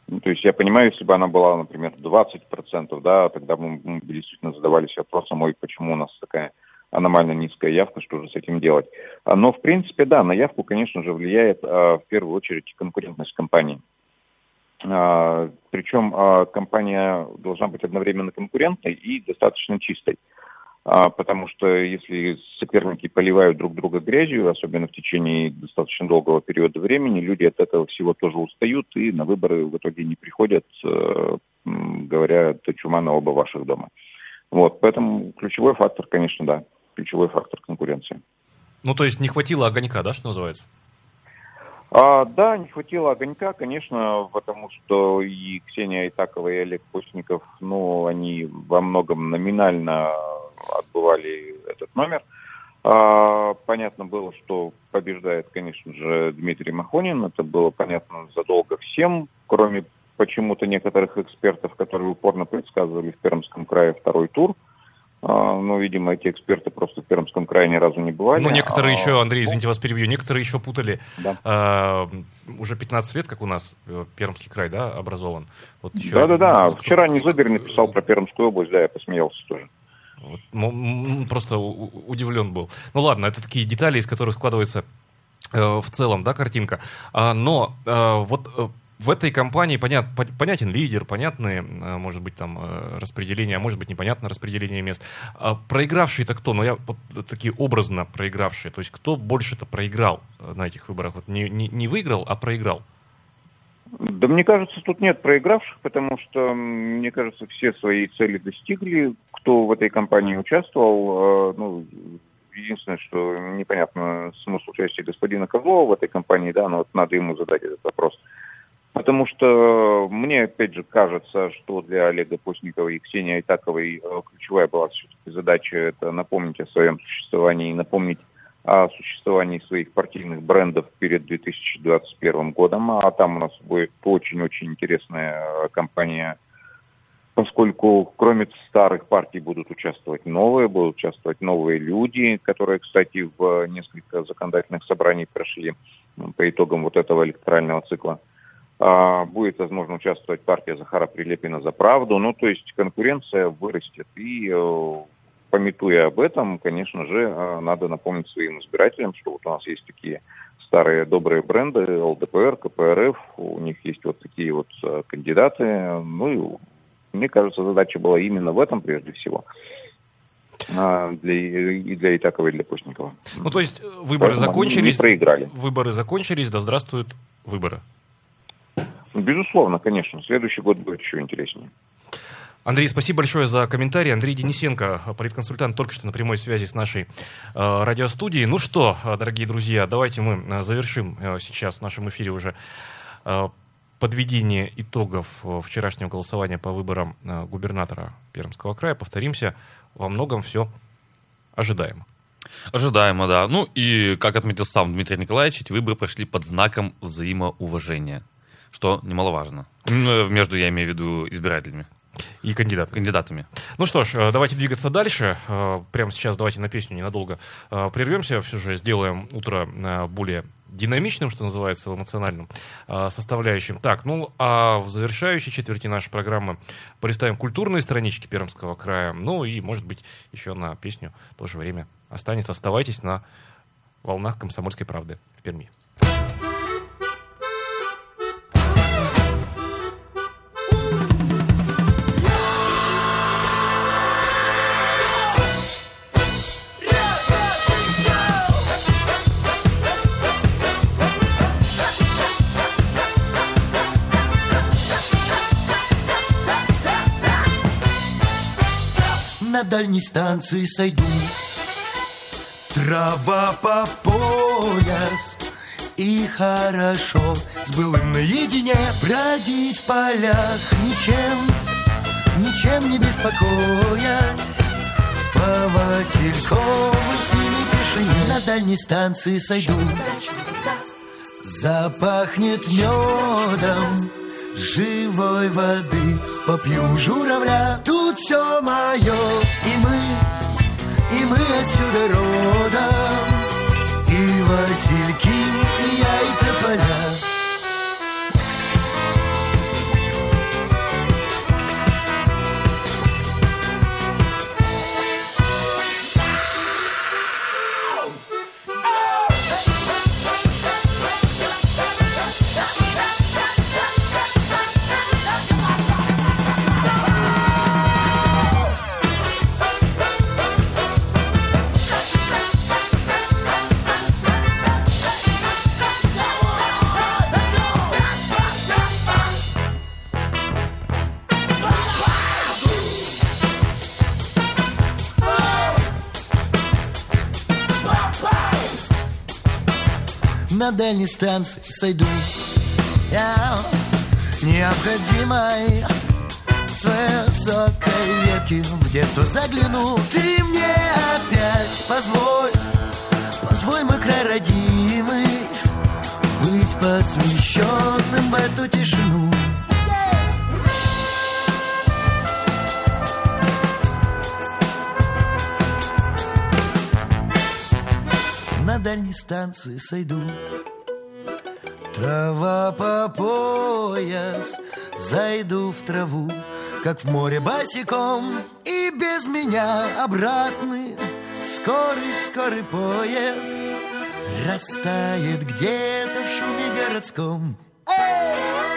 Ну, 0.09 0.20
то 0.20 0.31
есть 0.31 0.42
я 0.44 0.55
понимаю, 0.55 0.87
если 0.87 1.05
бы 1.05 1.14
она 1.14 1.27
была, 1.27 1.59
например, 1.59 1.92
20%, 2.03 3.03
да, 3.03 3.29
тогда 3.29 3.59
мы, 3.59 3.79
мы 3.85 4.01
действительно 4.01 4.55
задавались 4.55 4.96
вопросом, 4.96 5.42
ой, 5.42 5.55
почему 5.61 5.92
у 5.92 5.96
нас 5.96 6.09
такая 6.23 6.53
аномально 6.90 7.33
низкая 7.33 7.70
явка, 7.70 8.01
что 8.01 8.23
же 8.23 8.31
с 8.31 8.37
этим 8.37 8.61
делать. 8.61 8.87
А, 9.25 9.37
но, 9.37 9.53
в 9.53 9.61
принципе, 9.61 10.07
да, 10.07 10.25
на 10.25 10.33
явку, 10.33 10.64
конечно 10.64 11.03
же, 11.03 11.12
влияет 11.12 11.59
а, 11.62 11.99
в 11.99 12.07
первую 12.09 12.35
очередь 12.35 12.73
конкурентность 12.77 13.35
компании. 13.35 13.79
А, 14.85 15.51
Причем 15.71 16.12
а, 16.14 16.47
компания 16.47 17.27
должна 17.38 17.69
быть 17.69 17.85
одновременно 17.85 18.33
конкурентной 18.33 18.95
и 18.95 19.21
достаточно 19.21 19.79
чистой. 19.79 20.16
А, 20.83 21.11
потому 21.11 21.47
что 21.49 21.66
если 21.66 22.38
соперники 22.59 23.07
поливают 23.07 23.59
друг 23.59 23.75
друга 23.75 24.01
грязью, 24.01 24.49
особенно 24.49 24.87
в 24.87 24.93
течение 24.93 25.51
достаточно 25.51 26.09
долгого 26.09 26.40
периода 26.40 26.81
времени, 26.81 27.21
люди 27.21 27.45
от 27.45 27.61
этого 27.61 27.87
всего 27.87 28.14
тоже 28.14 28.38
устают 28.38 28.87
и 28.95 29.12
на 29.12 29.25
выборы 29.25 29.66
в 29.66 29.77
итоге 29.77 30.05
не 30.05 30.16
приходят, 30.16 30.64
э, 30.85 31.37
говоря, 31.64 32.51
это 32.51 32.73
чума 32.75 33.03
на 33.03 33.12
оба 33.12 33.31
ваших 33.31 33.66
дома. 33.66 33.88
Вот, 34.51 34.81
поэтому 34.81 35.33
ключевой 35.33 35.75
фактор, 35.75 36.07
конечно, 36.07 36.47
да, 36.47 36.64
ключевой 36.95 37.29
фактор 37.29 37.61
конкуренции. 37.61 38.21
Ну, 38.83 38.95
то 38.95 39.05
есть 39.05 39.21
не 39.21 39.29
хватило 39.29 39.66
огонька, 39.66 40.03
да, 40.03 40.14
что 40.14 40.29
называется? 40.29 40.66
А, 41.92 42.24
да, 42.24 42.57
не 42.57 42.68
хватило 42.68 43.12
огонька, 43.12 43.53
конечно, 43.53 44.29
потому 44.33 44.70
что 44.70 45.22
и 45.22 45.61
Ксения 45.66 46.09
Итакова, 46.09 46.48
и 46.48 46.59
Олег 46.59 46.83
Постников, 46.92 47.42
ну, 47.61 48.07
они 48.07 48.48
во 48.68 48.81
многом 48.81 49.31
номинально 49.31 50.12
отбывали 50.79 51.57
этот 51.68 51.94
номер. 51.96 52.22
А, 52.85 53.55
понятно 53.66 54.05
было, 54.05 54.33
что 54.35 54.72
побеждает, 54.92 55.48
конечно 55.53 55.92
же, 55.92 56.33
Дмитрий 56.33 56.72
Махонин. 56.72 57.24
Это 57.24 57.42
было 57.42 57.70
понятно 57.70 58.29
задолго 58.37 58.76
всем, 58.79 59.29
кроме 59.48 59.85
почему-то 60.16 60.66
некоторых 60.66 61.18
экспертов, 61.18 61.74
которые 61.74 62.11
упорно 62.11 62.44
предсказывали 62.44 63.11
в 63.11 63.18
Пермском 63.18 63.64
крае 63.64 63.94
второй 63.94 64.29
тур. 64.29 64.55
А, 65.23 65.61
ну, 65.61 65.79
видимо, 65.79 66.15
эти 66.15 66.29
эксперты 66.29 66.71
просто 66.71 67.03
в 67.03 67.05
Пермском 67.05 67.45
крае 67.45 67.69
ни 67.69 67.77
разу 67.77 68.01
не 68.01 68.11
бывали. 68.11 68.43
Ну, 68.43 68.49
некоторые 68.51 68.97
а, 68.97 68.99
еще, 68.99 69.21
Андрей, 69.21 69.45
извините, 69.45 69.69
вас 69.69 69.77
перебью, 69.77 70.07
некоторые 70.07 70.43
еще 70.43 70.59
путали. 70.59 70.99
Да. 71.19 71.37
А, 71.45 72.11
уже 72.59 72.75
15 72.75 73.15
лет, 73.17 73.27
как 73.27 73.43
у 73.43 73.47
нас 73.47 73.75
э, 73.87 74.07
Пермский 74.17 74.51
край, 74.51 74.71
да, 74.71 74.91
образован. 74.91 75.47
Вот 75.83 75.93
Да-да-да, 75.95 76.71
вчера 76.71 77.07
Незубер 77.07 77.51
написал 77.51 77.89
про 77.89 78.01
Пермскую 78.01 78.49
область, 78.49 78.71
да, 78.71 78.81
я 78.81 78.89
посмеялся 78.89 79.39
тоже. 79.47 79.69
Вот, 80.23 80.41
просто 81.29 81.59
удивлен 81.59 82.53
был. 82.53 82.71
Ну 82.95 83.01
ладно, 83.03 83.27
это 83.27 83.43
такие 83.43 83.67
детали, 83.67 83.99
из 83.99 84.07
которых 84.07 84.35
складывается 84.37 84.85
э, 85.53 85.61
в 85.61 85.91
целом, 85.91 86.25
да, 86.25 86.33
картинка. 86.33 86.81
А, 87.13 87.35
но 87.35 87.75
э, 87.85 88.25
вот 88.25 88.49
в 89.01 89.09
этой 89.09 89.31
компании 89.31 89.79
понят, 89.79 90.07
понятен 90.39 90.71
лидер, 90.71 91.05
понятны, 91.05 91.49
э, 91.49 91.97
может 91.97 92.23
быть, 92.23 92.35
там 92.37 92.59
э, 92.59 92.99
распределение, 92.99 93.57
а 93.57 93.61
может 93.61 93.79
быть, 93.79 93.89
непонятно 93.89 94.29
распределение 94.29 94.83
мест. 94.83 95.03
А 95.39 95.55
проигравший-то 95.55 96.35
кто? 96.35 96.53
Ну, 96.53 96.63
я 96.63 96.77
вот 96.87 97.27
такие 97.27 97.55
образно 97.57 98.05
проигравшие. 98.05 98.71
То 98.71 98.81
есть, 98.81 98.91
кто 98.91 99.17
больше-то 99.17 99.65
проиграл 99.65 100.21
э, 100.39 100.53
на 100.55 100.67
этих 100.67 100.89
выборах? 100.89 101.15
Вот 101.15 101.29
не, 101.29 101.49
не, 101.49 101.69
не 101.69 101.89
выиграл, 101.89 102.25
а 102.29 102.37
проиграл. 102.37 102.83
Да 103.99 104.29
мне 104.29 104.45
кажется, 104.45 104.81
тут 104.85 105.01
нет 105.01 105.23
проигравших, 105.23 105.79
потому 105.81 106.19
что, 106.19 106.55
мне 106.55 107.11
кажется, 107.11 107.47
все 107.47 107.73
свои 107.73 108.05
цели 108.07 108.39
достигли. 108.39 109.15
Кто 109.33 109.67
в 109.67 109.73
этой 109.73 109.89
кампании 109.89 110.37
участвовал, 110.37 111.55
ну, 111.55 111.87
единственное, 112.55 112.99
что 112.99 113.37
непонятно 113.57 114.33
смысл 114.45 114.71
участия 114.71 115.03
господина 115.03 115.47
Козлова 115.47 115.89
в 115.89 115.93
этой 115.95 116.09
кампании, 116.09 116.53
да, 116.53 116.69
но 116.69 116.79
вот 116.79 116.89
надо 116.95 117.17
ему 117.17 117.35
задать 117.37 117.63
этот 117.63 117.83
вопрос. 117.83 118.17
Потому 118.92 119.24
что 119.26 120.09
мне, 120.11 120.44
опять 120.44 120.74
же, 120.74 120.83
кажется, 120.83 121.50
что 121.53 121.81
для 121.81 122.09
Олега 122.09 122.38
Постникова 122.38 122.88
и 122.88 122.98
Ксении 122.98 123.35
Айтаковой 123.35 124.03
э, 124.03 124.22
ключевая 124.29 124.66
была 124.66 124.88
все-таки 124.88 125.31
задача 125.31 125.76
это 125.76 126.11
напомнить 126.11 126.61
о 126.61 126.66
своем 126.66 126.98
существовании, 126.98 127.72
напомнить 127.72 128.18
о 128.64 128.88
существовании 128.88 129.61
своих 129.61 129.92
партийных 129.92 130.42
брендов 130.42 130.87
перед 130.98 131.24
2021 131.24 132.50
годом. 132.50 132.90
А 132.90 133.11
там 133.12 133.37
у 133.37 133.38
нас 133.38 133.53
будет 133.62 133.92
очень-очень 134.03 134.72
интересная 134.72 135.40
э, 135.40 135.68
кампания, 135.70 136.37
поскольку 137.35 138.12
кроме 138.16 138.48
старых 138.68 139.07
партий 139.07 139.38
будут 139.38 139.70
участвовать 139.70 140.26
новые, 140.26 140.66
будут 140.66 140.96
участвовать 140.96 141.40
новые 141.40 141.79
люди, 141.79 142.38
которые, 142.42 142.81
кстати, 142.81 143.31
в 143.38 143.66
несколько 143.68 144.24
законодательных 144.24 144.85
собраний 144.85 145.26
прошли 145.33 145.74
по 146.37 146.50
итогам 146.50 146.83
вот 146.83 146.96
этого 146.96 147.24
электорального 147.24 147.83
цикла. 147.83 148.18
А, 148.83 149.27
будет, 149.27 149.59
возможно, 149.59 149.97
участвовать 149.97 150.40
партия 150.40 150.75
Захара 150.75 151.07
Прилепина 151.07 151.61
за 151.61 151.71
правду. 151.71 152.19
Ну, 152.19 152.33
то 152.33 152.49
есть 152.49 152.73
конкуренция 152.73 153.51
вырастет. 153.51 154.07
И 154.16 154.51
э, 154.51 154.95
пометуя 155.51 156.07
об 156.07 156.19
этом, 156.19 156.59
конечно 156.59 157.05
же, 157.05 157.29
э, 157.29 157.61
надо 157.61 157.88
напомнить 157.88 158.27
своим 158.29 158.59
избирателям, 158.61 159.12
что 159.12 159.33
вот 159.33 159.43
у 159.45 159.51
нас 159.51 159.66
есть 159.66 159.85
такие 159.85 160.23
старые 160.64 161.05
добрые 161.05 161.43
бренды, 161.43 161.81
ЛДПР, 162.03 162.57
КПРФ, 162.57 163.19
у 163.37 163.61
них 163.61 163.85
есть 163.85 164.03
вот 164.03 164.19
такие 164.19 164.51
вот 164.55 164.69
э, 164.83 165.03
кандидаты. 165.07 165.64
Ну, 166.03 166.33
и 166.33 166.57
мне 167.12 167.29
кажется, 167.29 167.62
задача 167.62 167.99
была 167.99 168.19
именно 168.19 168.53
в 168.53 168.61
этом 168.61 168.81
прежде 168.81 169.12
всего 169.12 169.45
а, 170.75 171.12
для, 171.21 171.35
и 171.35 171.97
для 171.97 172.16
Итакова, 172.16 172.49
и 172.49 172.53
для 172.53 172.64
Постникова. 172.64 173.12
Ну, 173.37 173.51
то 173.51 173.61
есть 173.61 173.83
выборы 173.83 174.37
Поэтому 174.37 174.47
закончились. 174.47 174.97
Не 174.97 175.03
проиграли. 175.03 175.51
Выборы 175.53 175.93
закончились, 175.93 176.49
да 176.49 176.61
здравствуют 176.61 177.09
выборы. 177.45 177.81
Безусловно, 179.21 179.79
конечно. 179.79 180.23
Следующий 180.23 180.61
год 180.63 180.79
будет 180.79 181.01
еще 181.01 181.21
интереснее. 181.21 181.71
Андрей, 182.63 182.89
спасибо 182.89 183.19
большое 183.19 183.49
за 183.49 183.67
комментарий. 183.67 184.13
Андрей 184.13 184.35
Денисенко, 184.35 185.01
политконсультант, 185.17 185.77
только 185.77 185.95
что 185.95 186.05
на 186.05 186.13
прямой 186.13 186.37
связи 186.37 186.67
с 186.67 186.75
нашей 186.75 187.03
э, 187.03 187.07
радиостудией. 187.55 188.45
Ну 188.45 188.59
что, 188.59 188.99
э, 189.03 189.17
дорогие 189.17 189.47
друзья, 189.47 189.87
давайте 189.87 190.21
мы 190.21 190.45
э, 190.47 190.63
завершим 190.63 191.17
э, 191.21 191.39
сейчас 191.41 191.77
в 191.77 191.83
нашем 191.83 192.11
эфире 192.11 192.33
уже 192.33 192.55
э, 193.25 193.49
подведение 193.99 194.71
итогов 194.77 195.27
э, 195.43 195.61
вчерашнего 195.65 196.11
голосования 196.11 196.59
по 196.59 196.71
выборам 196.71 197.17
э, 197.25 197.45
губернатора 197.47 198.13
Пермского 198.33 198.75
края. 198.75 198.95
Повторимся, 198.95 199.55
во 199.95 200.11
многом 200.11 200.43
все 200.43 200.69
ожидаемо. 201.55 202.05
Ожидаемо, 202.73 203.27
да. 203.27 203.49
Ну 203.49 203.65
и, 203.75 204.17
как 204.17 204.37
отметил 204.37 204.67
сам 204.67 204.93
Дмитрий 204.93 205.17
Николаевич, 205.17 205.63
эти 205.63 205.73
выборы 205.73 205.97
прошли 205.97 206.27
под 206.27 206.45
знаком 206.45 206.95
взаимоуважения 207.01 208.23
что 208.71 209.01
немаловажно. 209.03 209.67
Между, 209.87 210.57
я 210.57 210.69
имею 210.69 210.89
в 210.89 210.93
виду, 210.93 211.29
избирателями. 211.29 211.87
И 212.43 212.55
кандидатами. 212.55 212.95
кандидатами. 212.95 213.47
Ну 213.79 213.87
что 213.87 214.05
ж, 214.05 214.15
э, 214.15 214.33
давайте 214.33 214.57
двигаться 214.57 214.91
дальше. 214.91 215.37
Э, 215.49 215.83
прямо 215.93 216.11
сейчас 216.11 216.37
давайте 216.37 216.61
на 216.61 216.69
песню 216.69 216.97
ненадолго 216.97 217.39
э, 217.71 217.91
прервемся. 217.93 218.41
Все 218.43 218.59
же 218.59 218.77
сделаем 218.77 219.29
утро 219.33 219.67
более 220.09 220.45
динамичным, 220.69 221.31
что 221.31 221.45
называется, 221.45 221.93
эмоциональным 221.93 222.49
составляющим. 222.87 223.81
Так, 223.81 224.05
ну 224.05 224.33
а 224.39 224.79
в 224.79 224.89
завершающей 224.89 225.51
четверти 225.51 225.89
нашей 225.89 226.11
программы 226.11 226.59
полистаем 227.01 227.37
культурные 227.37 227.83
странички 227.83 228.29
Пермского 228.29 228.77
края. 228.77 229.13
Ну 229.13 229.45
и, 229.45 229.61
может 229.61 229.85
быть, 229.85 230.05
еще 230.31 230.55
на 230.55 230.77
песню 230.77 231.13
тоже 231.37 231.59
время 231.59 231.89
останется. 232.09 232.53
Оставайтесь 232.53 233.03
на 233.03 233.25
волнах 234.05 234.39
комсомольской 234.39 234.87
правды 234.87 235.19
в 235.37 235.43
Перми. 235.43 235.71
На 259.61 259.64
дальней 259.64 260.01
станции 260.01 260.64
сойду. 260.64 261.05
Трава 262.70 263.53
по 263.61 263.87
пояс 264.03 265.37
И 265.99 266.27
хорошо 266.27 267.35
с 267.66 267.77
былым 267.77 268.12
наедине 268.12 268.77
Бродить 269.03 269.79
в 269.79 269.85
полях. 269.85 270.61
Ничем, 270.83 271.38
ничем 272.38 272.90
не 272.90 272.99
беспокоясь 272.99 274.57
По 275.35 275.68
Василькову 275.68 276.96
синей 277.31 277.64
тишине 277.70 278.29
На 278.29 278.40
дальней 278.40 278.79
станции 278.79 279.37
сойду. 279.37 279.79
Запахнет 281.44 282.66
медом 282.66 284.11
живой 284.57 285.51
воды 285.51 286.18
Попью 286.46 286.96
журавля, 286.96 287.81
тут 287.85 288.18
все 288.18 288.61
мое 288.62 288.98
И 289.03 289.76
мы, 289.85 290.00
и 291.18 291.24
мы 291.24 291.37
отсюда 291.37 292.09
родом. 292.09 293.31
И 294.09 294.42
васильки, 294.42 295.29
и 295.29 295.96
я, 295.98 296.20
и 296.20 296.33
тополя 296.40 297.10
на 340.51 340.73
дальней 340.73 341.07
станции 341.07 341.61
сойду. 341.63 342.05
Я 343.13 343.57
необходимой 344.43 345.85
с 346.69 346.85
высокой 346.85 348.25
ветки 348.25 348.63
в 348.63 348.93
детство 348.93 349.25
загляну. 349.27 349.99
Ты 350.11 350.43
мне 350.45 350.75
опять 351.15 351.85
позволь, 351.89 352.53
позволь 353.49 353.85
мой 353.85 353.99
край 353.99 354.25
родимый 354.25 355.27
Быть 356.43 356.71
посвященным 356.81 358.31
в 358.31 358.35
эту 358.35 358.69
тишину 358.69 359.31
на 368.71 368.79
дальней 368.79 369.13
станции 369.13 369.79
сойду. 369.79 370.21
Трава 371.93 372.71
по 372.71 373.09
пояс, 373.09 374.61
зайду 374.97 375.73
в 375.73 375.83
траву, 375.83 376.31
как 376.85 377.01
в 377.01 377.11
море 377.11 377.41
босиком, 377.41 378.39
и 378.65 378.93
без 378.95 379.27
меня 379.27 380.05
обратный 380.05 380.97
скорый-скорый 381.43 382.63
поезд 382.63 383.61
растает 384.47 385.43
где-то 385.43 386.21
в 386.23 386.31
шуме 386.31 386.87
городском. 386.87 387.57
Эй! 387.89 388.70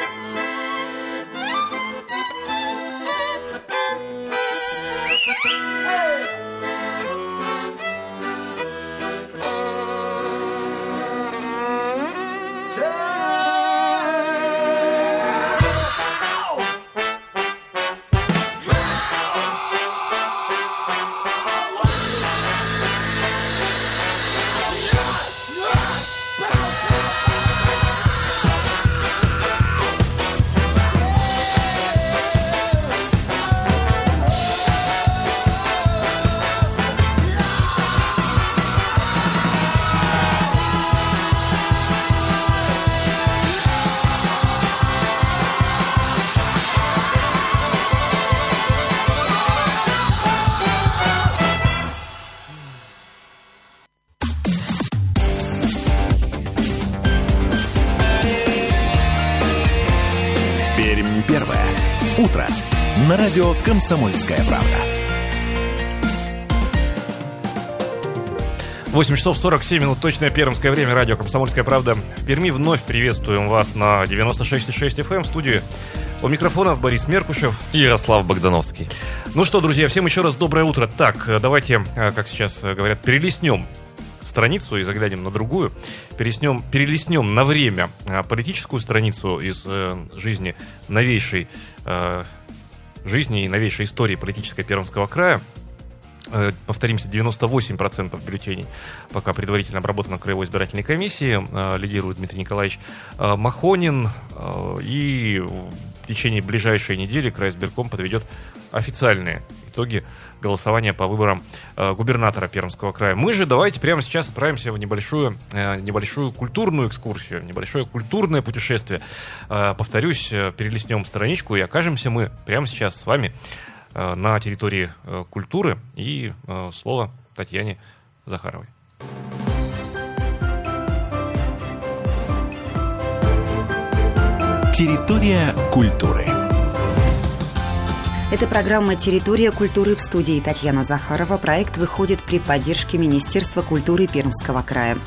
«Комсомольская 63.66 64.44
правда». 64.44 64.78
8 68.88 69.16
часов 69.16 69.38
47 69.38 69.82
минут, 69.82 70.00
точное 70.00 70.30
пермское 70.30 70.72
время, 70.72 70.94
радио 70.94 71.16
«Комсомольская 71.16 71.64
правда». 71.64 71.96
В 71.96 72.26
Перми 72.26 72.50
вновь 72.50 72.84
приветствуем 72.84 73.48
вас 73.48 73.74
на 73.76 74.04
96,6 74.04 75.08
FM 75.08 75.16
эм 75.16 75.24
в 75.24 75.28
студии. 75.28 75.62
У 76.22 76.28
микрофона 76.28 76.76
Борис 76.76 77.08
Меркушев. 77.08 77.58
И 77.72 77.80
Ярослав 77.80 78.26
Богдановский. 78.26 78.90
Ну 79.34 79.46
что, 79.46 79.62
друзья, 79.62 79.88
всем 79.88 80.06
еще 80.06 80.22
раз 80.22 80.36
доброе 80.36 80.66
утро. 80.66 80.86
Так, 80.86 81.28
давайте, 81.42 81.86
э, 81.96 82.12
как 82.12 82.28
сейчас 82.28 82.62
говорят, 82.62 83.02
перелистнем 83.02 83.66
страницу 84.26 84.78
и 84.78 84.84
заглянем 84.84 85.24
на 85.24 85.32
другую. 85.32 85.72
Переснем, 86.18 86.64
перелистнем 86.72 87.34
на 87.36 87.46
время 87.46 87.90
э, 88.08 88.24
политическую 88.24 88.80
страницу 88.80 89.40
из 89.40 89.64
э, 89.66 89.96
жизни 90.16 90.56
новейшей 90.88 91.48
э, 91.86 92.24
жизни 93.06 93.46
и 93.46 93.50
новейшей 93.50 93.86
истории 93.86 94.16
политической 94.16 94.64
Пермского 94.64 95.08
края. 95.08 95.42
Э, 96.32 96.52
повторимся, 96.66 97.08
98% 97.10 98.24
бюллетеней 98.26 98.66
пока 99.12 99.34
предварительно 99.34 99.80
обработано 99.80 100.18
Краевой 100.18 100.46
избирательной 100.46 100.84
комиссии. 100.84 101.46
Э, 101.52 101.78
лидирует 101.78 102.18
Дмитрий 102.18 102.40
Николаевич 102.40 102.80
э, 103.18 103.36
Махонин. 103.36 104.10
И 104.82 105.44
в 106.04 106.08
течение 106.08 106.42
ближайшей 106.42 106.98
недели 106.98 107.30
Край 107.30 107.50
избирком 107.50 107.90
подведет 107.90 108.28
официальные 108.72 109.42
итоги 109.68 110.04
голосования 110.42 110.94
по 110.94 111.08
выборам 111.08 111.42
губернатора 111.76 112.48
Пермского 112.48 112.92
края. 112.92 113.16
Мы 113.16 113.34
же 113.34 113.46
давайте 113.46 113.80
прямо 113.80 114.02
сейчас 114.02 114.28
отправимся 114.28 114.72
в 114.72 114.78
небольшую, 114.78 115.38
небольшую 115.54 116.32
культурную 116.32 116.90
экскурсию, 116.90 117.46
небольшое 117.46 117.86
культурное 117.86 118.42
путешествие. 118.42 119.00
Повторюсь, 119.48 120.28
перелистнем 120.28 121.06
страничку 121.06 121.56
и 121.56 121.62
окажемся 121.62 122.10
мы 122.10 122.30
прямо 122.46 122.68
сейчас 122.68 122.98
с 122.98 123.06
вами 123.06 123.34
Э, 123.96 124.16
на 124.16 124.40
территории 124.40 124.90
э, 125.04 125.24
культуры. 125.30 125.78
И 125.96 126.34
э, 126.48 126.72
слово 126.74 127.12
Татьяне 127.36 127.78
Захаровой. 128.26 128.68
Территория 134.74 135.54
культуры. 135.72 136.26
Это 138.32 138.48
программа 138.48 138.96
«Территория 138.96 139.52
культуры» 139.52 139.96
в 139.96 140.02
студии 140.02 140.42
Татьяна 140.42 140.82
Захарова. 140.82 141.38
Проект 141.38 141.78
выходит 141.78 142.24
при 142.24 142.40
поддержке 142.40 142.98
Министерства 142.98 143.62
культуры 143.62 144.08
Пермского 144.08 144.64
края. 144.64 144.98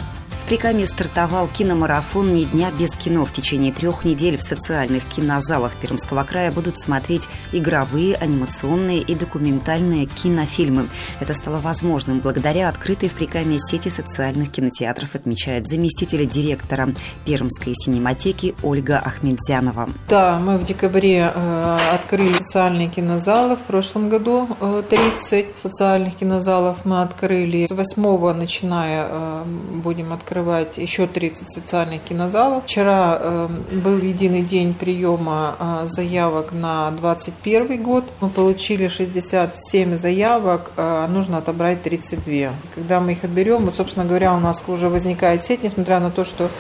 В 0.47 0.49
Прикаме 0.49 0.87
стартовал 0.87 1.49
киномарафон 1.49 2.33
«Ни 2.33 2.45
дня 2.45 2.71
без 2.79 2.93
кино». 2.93 3.25
В 3.25 3.33
течение 3.33 3.73
трех 3.73 4.05
недель 4.05 4.37
в 4.37 4.43
социальных 4.45 5.05
кинозалах 5.07 5.75
Пермского 5.75 6.23
края 6.23 6.53
будут 6.53 6.81
смотреть 6.81 7.29
игровые, 7.51 8.15
анимационные 8.15 9.01
и 9.01 9.17
документальные 9.17 10.07
кинофильмы. 10.07 10.89
Это 11.19 11.35
стало 11.35 11.59
возможным 11.59 12.21
благодаря 12.21 12.69
открытой 12.69 13.09
в 13.09 13.15
Прикаме 13.15 13.59
сети 13.59 13.89
социальных 13.89 14.53
кинотеатров, 14.53 15.17
отмечает 15.17 15.67
заместитель 15.67 16.29
директора 16.29 16.91
Пермской 17.25 17.75
синематеки 17.77 18.55
Ольга 18.63 19.03
Ахмедзянова. 19.05 19.89
Да, 20.09 20.39
мы 20.39 20.59
в 20.59 20.65
декабре 20.65 21.33
э, 21.35 21.79
открыли 21.93 22.35
социальные 22.35 22.87
кинозалы. 22.87 23.57
В 23.57 23.63
прошлом 23.63 24.09
году 24.09 24.49
э, 24.61 24.85
30 24.89 25.55
социальных 25.61 26.15
кинозалов 26.15 26.85
мы 26.85 27.03
открыли. 27.03 27.67
С 27.67 27.73
8 27.73 28.33
начиная 28.35 29.09
э, 29.11 29.45
будем 29.83 30.13
открывать 30.13 30.36
открывать 30.37 30.77
еще 30.77 31.07
30 31.07 31.51
социальных 31.51 32.03
кинозалов. 32.03 32.65
Вчера 32.65 33.19
э, 33.19 33.49
был 33.73 33.97
единый 33.97 34.43
день 34.43 34.75
приема 34.75 35.57
э, 35.59 35.87
заявок 35.87 36.53
на 36.53 36.91
2021 36.91 37.83
год. 37.83 38.05
Мы 38.21 38.29
получили 38.29 38.89
67 38.89 39.97
заявок, 39.97 40.73
э, 40.77 41.07
нужно 41.09 41.39
отобрать 41.39 41.83
32. 41.83 42.53
Когда 42.75 43.01
мы 43.01 43.13
их 43.13 43.25
отберем, 43.25 43.65
вот, 43.65 43.77
собственно 43.77 44.05
говоря, 44.05 44.35
у 44.35 44.39
нас 44.39 44.63
уже 44.67 44.91
возникает 44.91 45.43
сеть, 45.43 45.63
несмотря 45.63 46.01
на 46.01 46.11
то, 46.11 46.27
что 46.27 46.51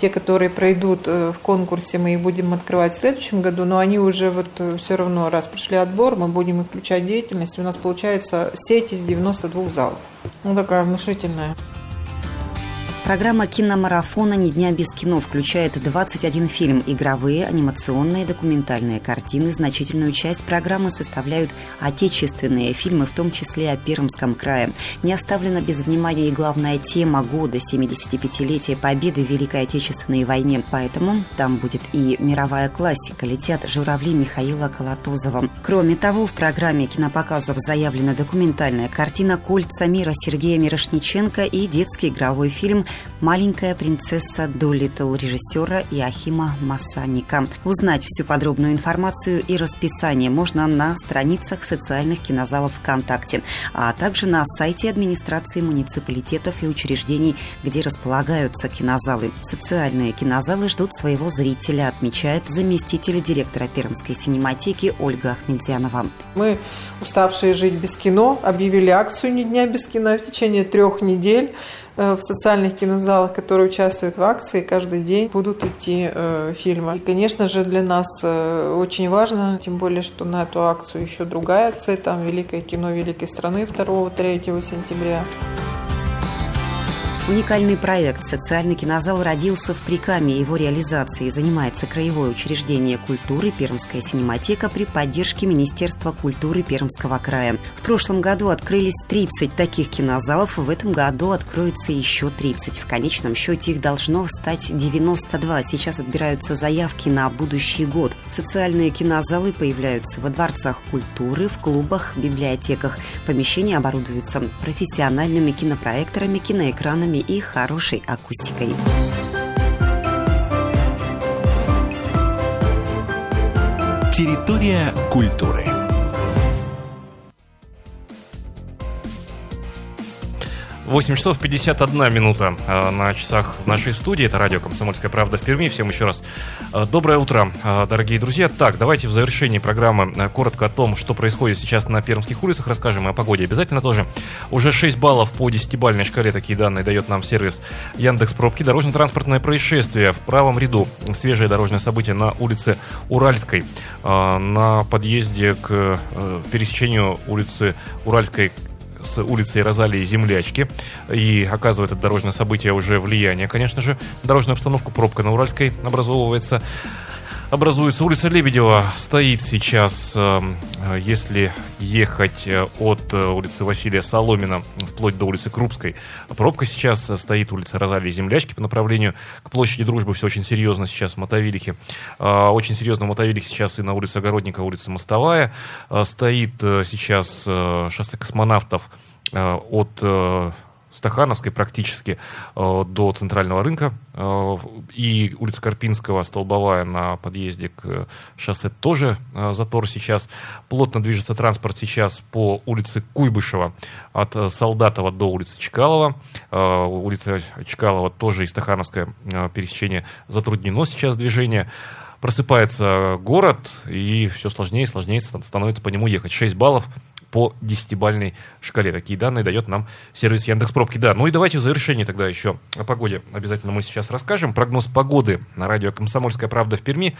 те, 0.00 0.08
которые 0.08 0.50
пройдут 0.50 1.02
э, 1.06 1.32
в 1.32 1.38
конкурсе, 1.38 1.98
мы 1.98 2.14
их 2.14 2.20
будем 2.20 2.52
открывать 2.52 2.94
в 2.94 2.98
следующем 2.98 3.42
году, 3.42 3.64
но 3.64 3.78
они 3.78 4.00
уже 4.00 4.30
вот 4.30 4.48
э, 4.58 4.76
все 4.78 4.96
равно, 4.96 5.30
раз 5.30 5.46
прошли 5.46 5.76
отбор, 5.76 6.16
мы 6.16 6.26
будем 6.26 6.62
их 6.62 6.66
включать 6.66 7.04
в 7.04 7.06
деятельность. 7.06 7.60
У 7.60 7.62
нас 7.62 7.76
получается 7.76 8.50
сеть 8.56 8.92
из 8.92 9.02
92 9.04 9.68
залов. 9.70 9.98
Ну, 10.42 10.56
такая 10.56 10.82
внушительная. 10.82 11.54
Программа 13.10 13.48
киномарафона 13.48 14.34
«Ни 14.34 14.50
дня 14.52 14.70
без 14.70 14.86
кино» 14.94 15.18
включает 15.18 15.82
21 15.82 16.48
фильм, 16.48 16.80
игровые, 16.86 17.44
анимационные, 17.44 18.24
документальные 18.24 19.00
картины. 19.00 19.50
Значительную 19.50 20.12
часть 20.12 20.44
программы 20.44 20.92
составляют 20.92 21.50
отечественные 21.80 22.72
фильмы, 22.72 23.06
в 23.06 23.12
том 23.12 23.32
числе 23.32 23.72
о 23.72 23.76
Пермском 23.76 24.34
крае. 24.34 24.70
Не 25.02 25.12
оставлена 25.12 25.60
без 25.60 25.80
внимания 25.80 26.28
и 26.28 26.30
главная 26.30 26.78
тема 26.78 27.24
года– 27.24 27.58
75-летие 27.72 28.76
победы 28.76 29.24
в 29.24 29.28
Великой 29.28 29.62
Отечественной 29.62 30.22
войне. 30.22 30.62
Поэтому 30.70 31.24
там 31.36 31.56
будет 31.56 31.80
и 31.92 32.16
мировая 32.20 32.68
классика 32.68 33.26
«Летят 33.26 33.68
журавли» 33.68 34.14
Михаила 34.14 34.68
Колотозова. 34.68 35.48
Кроме 35.64 35.96
того, 35.96 36.26
в 36.26 36.32
программе 36.32 36.86
кинопоказов 36.86 37.56
заявлена 37.58 38.14
документальная 38.14 38.86
картина 38.86 39.36
«Кольца 39.36 39.86
мира» 39.86 40.12
Сергея 40.14 40.60
Мирошниченко 40.60 41.42
и 41.42 41.66
детский 41.66 42.10
игровой 42.10 42.50
фильм 42.50 42.84
«Маленькая 43.20 43.74
принцесса 43.74 44.48
Долитл» 44.48 45.14
режиссера 45.14 45.82
Иохима 45.90 46.56
Массаника. 46.60 47.46
Узнать 47.64 48.04
всю 48.04 48.24
подробную 48.24 48.72
информацию 48.72 49.42
и 49.46 49.56
расписание 49.56 50.30
можно 50.30 50.66
на 50.66 50.96
страницах 50.96 51.64
социальных 51.64 52.20
кинозалов 52.20 52.72
ВКонтакте, 52.80 53.42
а 53.74 53.92
также 53.92 54.26
на 54.26 54.44
сайте 54.46 54.88
администрации 54.88 55.60
муниципалитетов 55.60 56.62
и 56.62 56.66
учреждений, 56.66 57.36
где 57.62 57.82
располагаются 57.82 58.68
кинозалы. 58.68 59.30
Социальные 59.42 60.12
кинозалы 60.12 60.68
ждут 60.68 60.94
своего 60.94 61.28
зрителя, 61.28 61.88
отмечает 61.88 62.48
заместитель 62.48 63.22
директора 63.22 63.68
Пермской 63.68 64.14
синематеки 64.14 64.94
Ольга 64.98 65.32
Ахмедзянова. 65.32 66.06
Мы, 66.34 66.58
уставшие 67.00 67.54
жить 67.54 67.74
без 67.74 67.96
кино, 67.96 68.40
объявили 68.42 68.90
акцию 68.90 69.34
«Ни 69.34 69.42
дня 69.42 69.66
без 69.66 69.86
кино» 69.86 70.16
в 70.16 70.26
течение 70.26 70.64
трех 70.64 71.02
недель. 71.02 71.54
Э, 71.96 72.14
в 72.14 72.22
социальных 72.22 72.76
кинозалах, 72.76 73.34
которые 73.34 73.68
участвуют 73.68 74.16
в 74.16 74.22
акции, 74.22 74.60
каждый 74.60 75.02
день 75.02 75.28
будут 75.28 75.64
идти 75.64 76.08
э, 76.12 76.54
фильмы. 76.56 76.96
И, 76.96 76.98
конечно 76.98 77.48
же, 77.48 77.64
для 77.64 77.82
нас 77.82 78.06
э, 78.22 78.76
очень 78.78 79.08
важно, 79.08 79.60
тем 79.62 79.78
более, 79.78 80.02
что 80.02 80.24
на 80.24 80.44
эту 80.44 80.62
акцию 80.62 81.02
еще 81.02 81.24
другая 81.24 81.68
акция, 81.68 81.96
там 81.96 82.22
«Великое 82.22 82.60
кино 82.60 82.90
великой 82.90 83.28
страны» 83.28 83.64
2-3 83.64 84.62
сентября. 84.62 85.24
Уникальный 87.28 87.76
проект 87.76 88.26
«Социальный 88.26 88.74
кинозал» 88.74 89.22
родился 89.22 89.72
в 89.72 89.78
Прикаме. 89.82 90.40
Его 90.40 90.56
реализацией 90.56 91.30
занимается 91.30 91.86
Краевое 91.86 92.30
учреждение 92.30 92.98
культуры 92.98 93.52
Пермская 93.52 94.00
синематека 94.00 94.68
при 94.68 94.84
поддержке 94.84 95.46
Министерства 95.46 96.10
культуры 96.10 96.62
Пермского 96.62 97.18
края. 97.18 97.56
В 97.76 97.82
прошлом 97.82 98.20
году 98.20 98.48
открылись 98.48 99.00
30 99.06 99.54
таких 99.54 99.90
кинозалов, 99.90 100.56
в 100.56 100.68
этом 100.68 100.92
году 100.92 101.30
откроется 101.30 101.92
еще 101.92 102.30
30. 102.30 102.78
В 102.78 102.86
конечном 102.86 103.36
счете 103.36 103.72
их 103.72 103.80
должно 103.80 104.26
стать 104.26 104.76
92. 104.76 105.62
Сейчас 105.62 106.00
отбираются 106.00 106.56
заявки 106.56 107.10
на 107.10 107.28
будущий 107.30 107.86
год. 107.86 108.12
Социальные 108.28 108.90
кинозалы 108.90 109.52
появляются 109.52 110.20
во 110.20 110.30
дворцах 110.30 110.80
культуры, 110.90 111.48
в 111.48 111.58
клубах, 111.58 112.16
библиотеках. 112.16 112.98
Помещения 113.24 113.76
оборудуются 113.76 114.42
профессиональными 114.62 115.52
кинопроекторами, 115.52 116.38
киноэкранами 116.38 117.09
и 117.18 117.40
хорошей 117.40 118.02
акустикой. 118.06 118.74
Территория 124.12 124.92
культуры. 125.10 125.79
8 130.90 131.14
часов 131.14 131.38
51 131.38 132.12
минута 132.12 132.56
э, 132.66 132.90
на 132.90 133.14
часах 133.14 133.54
в 133.64 133.66
нашей 133.68 133.92
студии. 133.92 134.26
Это 134.26 134.38
радио 134.38 134.58
«Комсомольская 134.58 135.08
правда» 135.08 135.38
в 135.38 135.40
Перми. 135.40 135.68
Всем 135.68 135.88
еще 135.88 136.04
раз 136.04 136.20
э, 136.74 136.84
доброе 136.90 137.16
утро, 137.18 137.52
э, 137.62 137.86
дорогие 137.88 138.18
друзья. 138.18 138.48
Так, 138.48 138.76
давайте 138.76 139.06
в 139.06 139.12
завершении 139.12 139.60
программы 139.60 140.28
коротко 140.30 140.66
о 140.66 140.68
том, 140.68 140.96
что 140.96 141.14
происходит 141.14 141.58
сейчас 141.58 141.88
на 141.88 142.02
пермских 142.02 142.42
улицах, 142.42 142.66
расскажем 142.66 143.06
и 143.06 143.10
о 143.10 143.12
погоде 143.12 143.44
обязательно 143.44 143.80
тоже. 143.80 144.04
Уже 144.50 144.72
6 144.72 144.98
баллов 144.98 145.30
по 145.30 145.48
10-бальной 145.48 146.02
шкале, 146.02 146.32
такие 146.32 146.58
данные 146.58 146.82
дает 146.82 147.08
нам 147.08 147.22
сервис 147.22 147.60
Яндекс 147.96 148.32
Пробки. 148.32 148.64
Дорожно-транспортное 148.64 149.38
происшествие 149.38 150.12
в 150.12 150.18
правом 150.18 150.58
ряду. 150.58 150.88
Свежее 151.14 151.48
дорожное 151.48 151.78
событие 151.78 152.16
на 152.16 152.32
улице 152.40 152.76
Уральской. 153.08 153.62
На 154.02 154.84
подъезде 154.90 155.54
к 155.54 156.00
пересечению 156.50 157.20
улицы 157.28 157.76
Уральской 158.04 158.50
с 159.02 159.18
улицей 159.22 159.62
Розалии 159.62 160.04
Землячки. 160.04 160.68
И 161.10 161.48
оказывает 161.50 161.92
это 161.92 162.00
дорожное 162.00 162.32
событие 162.32 162.72
уже 162.72 163.00
влияние, 163.00 163.48
конечно 163.48 163.82
же, 163.82 163.98
дорожную 164.22 164.54
обстановку. 164.54 164.90
Пробка 164.90 165.22
на 165.22 165.32
Уральской 165.32 165.72
образовывается. 165.84 166.62
Образуется. 167.50 168.04
Улица 168.04 168.28
Лебедева 168.28 168.84
стоит 168.96 169.42
сейчас, 169.42 170.12
э, 170.14 170.40
если 170.98 171.52
ехать 171.80 172.46
э, 172.46 172.66
от 172.78 173.12
э, 173.12 173.26
улицы 173.26 173.64
Василия 173.64 174.02
Соломина 174.02 174.62
вплоть 174.78 175.18
до 175.18 175.24
улицы 175.24 175.50
Крупской. 175.50 175.96
Пробка 176.28 176.64
сейчас 176.64 177.10
стоит 177.20 177.52
улица 177.52 177.78
Розалии 177.78 178.10
Землячки 178.10 178.54
по 178.54 178.62
направлению 178.62 179.14
к 179.42 179.50
площади 179.50 179.84
Дружбы. 179.84 180.14
Все 180.14 180.26
очень 180.26 180.44
серьезно 180.44 180.86
сейчас 180.86 181.14
в 181.14 181.16
Мотовилихе. 181.16 181.74
Очень 182.18 182.76
серьезно 182.76 183.06
в 183.06 183.08
Мотовилихе 183.08 183.48
сейчас 183.48 183.78
и 183.78 183.82
на 183.82 183.94
улице 183.94 184.18
Огородника, 184.18 184.60
улица 184.60 184.90
Мостовая. 184.90 185.52
Стоит 186.04 186.54
сейчас 186.60 187.44
шоссе 187.44 188.16
космонавтов 188.16 188.88
от 189.32 190.02
Стахановской 191.00 191.50
практически 191.50 192.18
э, 192.54 192.82
до 192.86 193.10
центрального 193.12 193.64
рынка. 193.64 193.94
Э, 194.12 194.56
и 194.94 195.34
улица 195.38 195.62
Карпинского, 195.62 196.22
Столбовая 196.24 196.84
на 196.84 197.16
подъезде 197.16 197.70
к 197.70 198.06
шоссе 198.36 198.68
тоже 198.68 199.16
э, 199.34 199.54
затор 199.54 199.88
сейчас. 199.88 200.28
Плотно 200.68 201.02
движется 201.02 201.34
транспорт 201.34 201.78
сейчас 201.78 202.22
по 202.32 202.60
улице 202.66 203.02
Куйбышева 203.14 203.72
от 204.12 204.52
Солдатова 204.52 205.10
до 205.10 205.30
улицы 205.30 205.58
Чкалова. 205.58 206.16
Улица 206.50 207.40
Чкалова 207.64 208.10
тоже 208.10 208.44
и 208.44 208.46
Стахановское 208.46 209.08
пересечение 209.54 210.04
затруднено 210.28 210.84
сейчас 210.84 211.16
движение 211.16 211.70
просыпается 212.20 213.16
город, 213.20 213.70
и 213.88 214.28
все 214.28 214.50
сложнее 214.50 214.82
и 214.82 214.86
сложнее 214.86 215.20
становится 215.20 215.82
по 215.82 215.88
нему 215.88 216.06
ехать. 216.06 216.30
6 216.30 216.54
баллов 216.54 216.86
по 217.30 217.54
десятибальной 217.60 218.34
шкале. 218.60 218.92
Такие 218.92 219.18
данные 219.18 219.44
дает 219.44 219.68
нам 219.68 219.86
сервис 220.12 220.46
Яндекс 220.46 220.72
Пробки. 220.72 220.98
Да, 220.98 221.14
ну 221.14 221.26
и 221.26 221.30
давайте 221.30 221.58
в 221.58 221.62
завершении 221.62 222.04
тогда 222.04 222.26
еще 222.26 222.58
о 222.76 222.84
погоде 222.84 223.22
обязательно 223.32 223.72
мы 223.72 223.82
сейчас 223.82 224.10
расскажем. 224.10 224.52
Прогноз 224.52 224.86
погоды 224.86 225.40
на 225.56 225.68
радио 225.68 225.92
«Комсомольская 225.92 226.48
правда» 226.48 226.76
в 226.76 226.82
Перми 226.82 227.16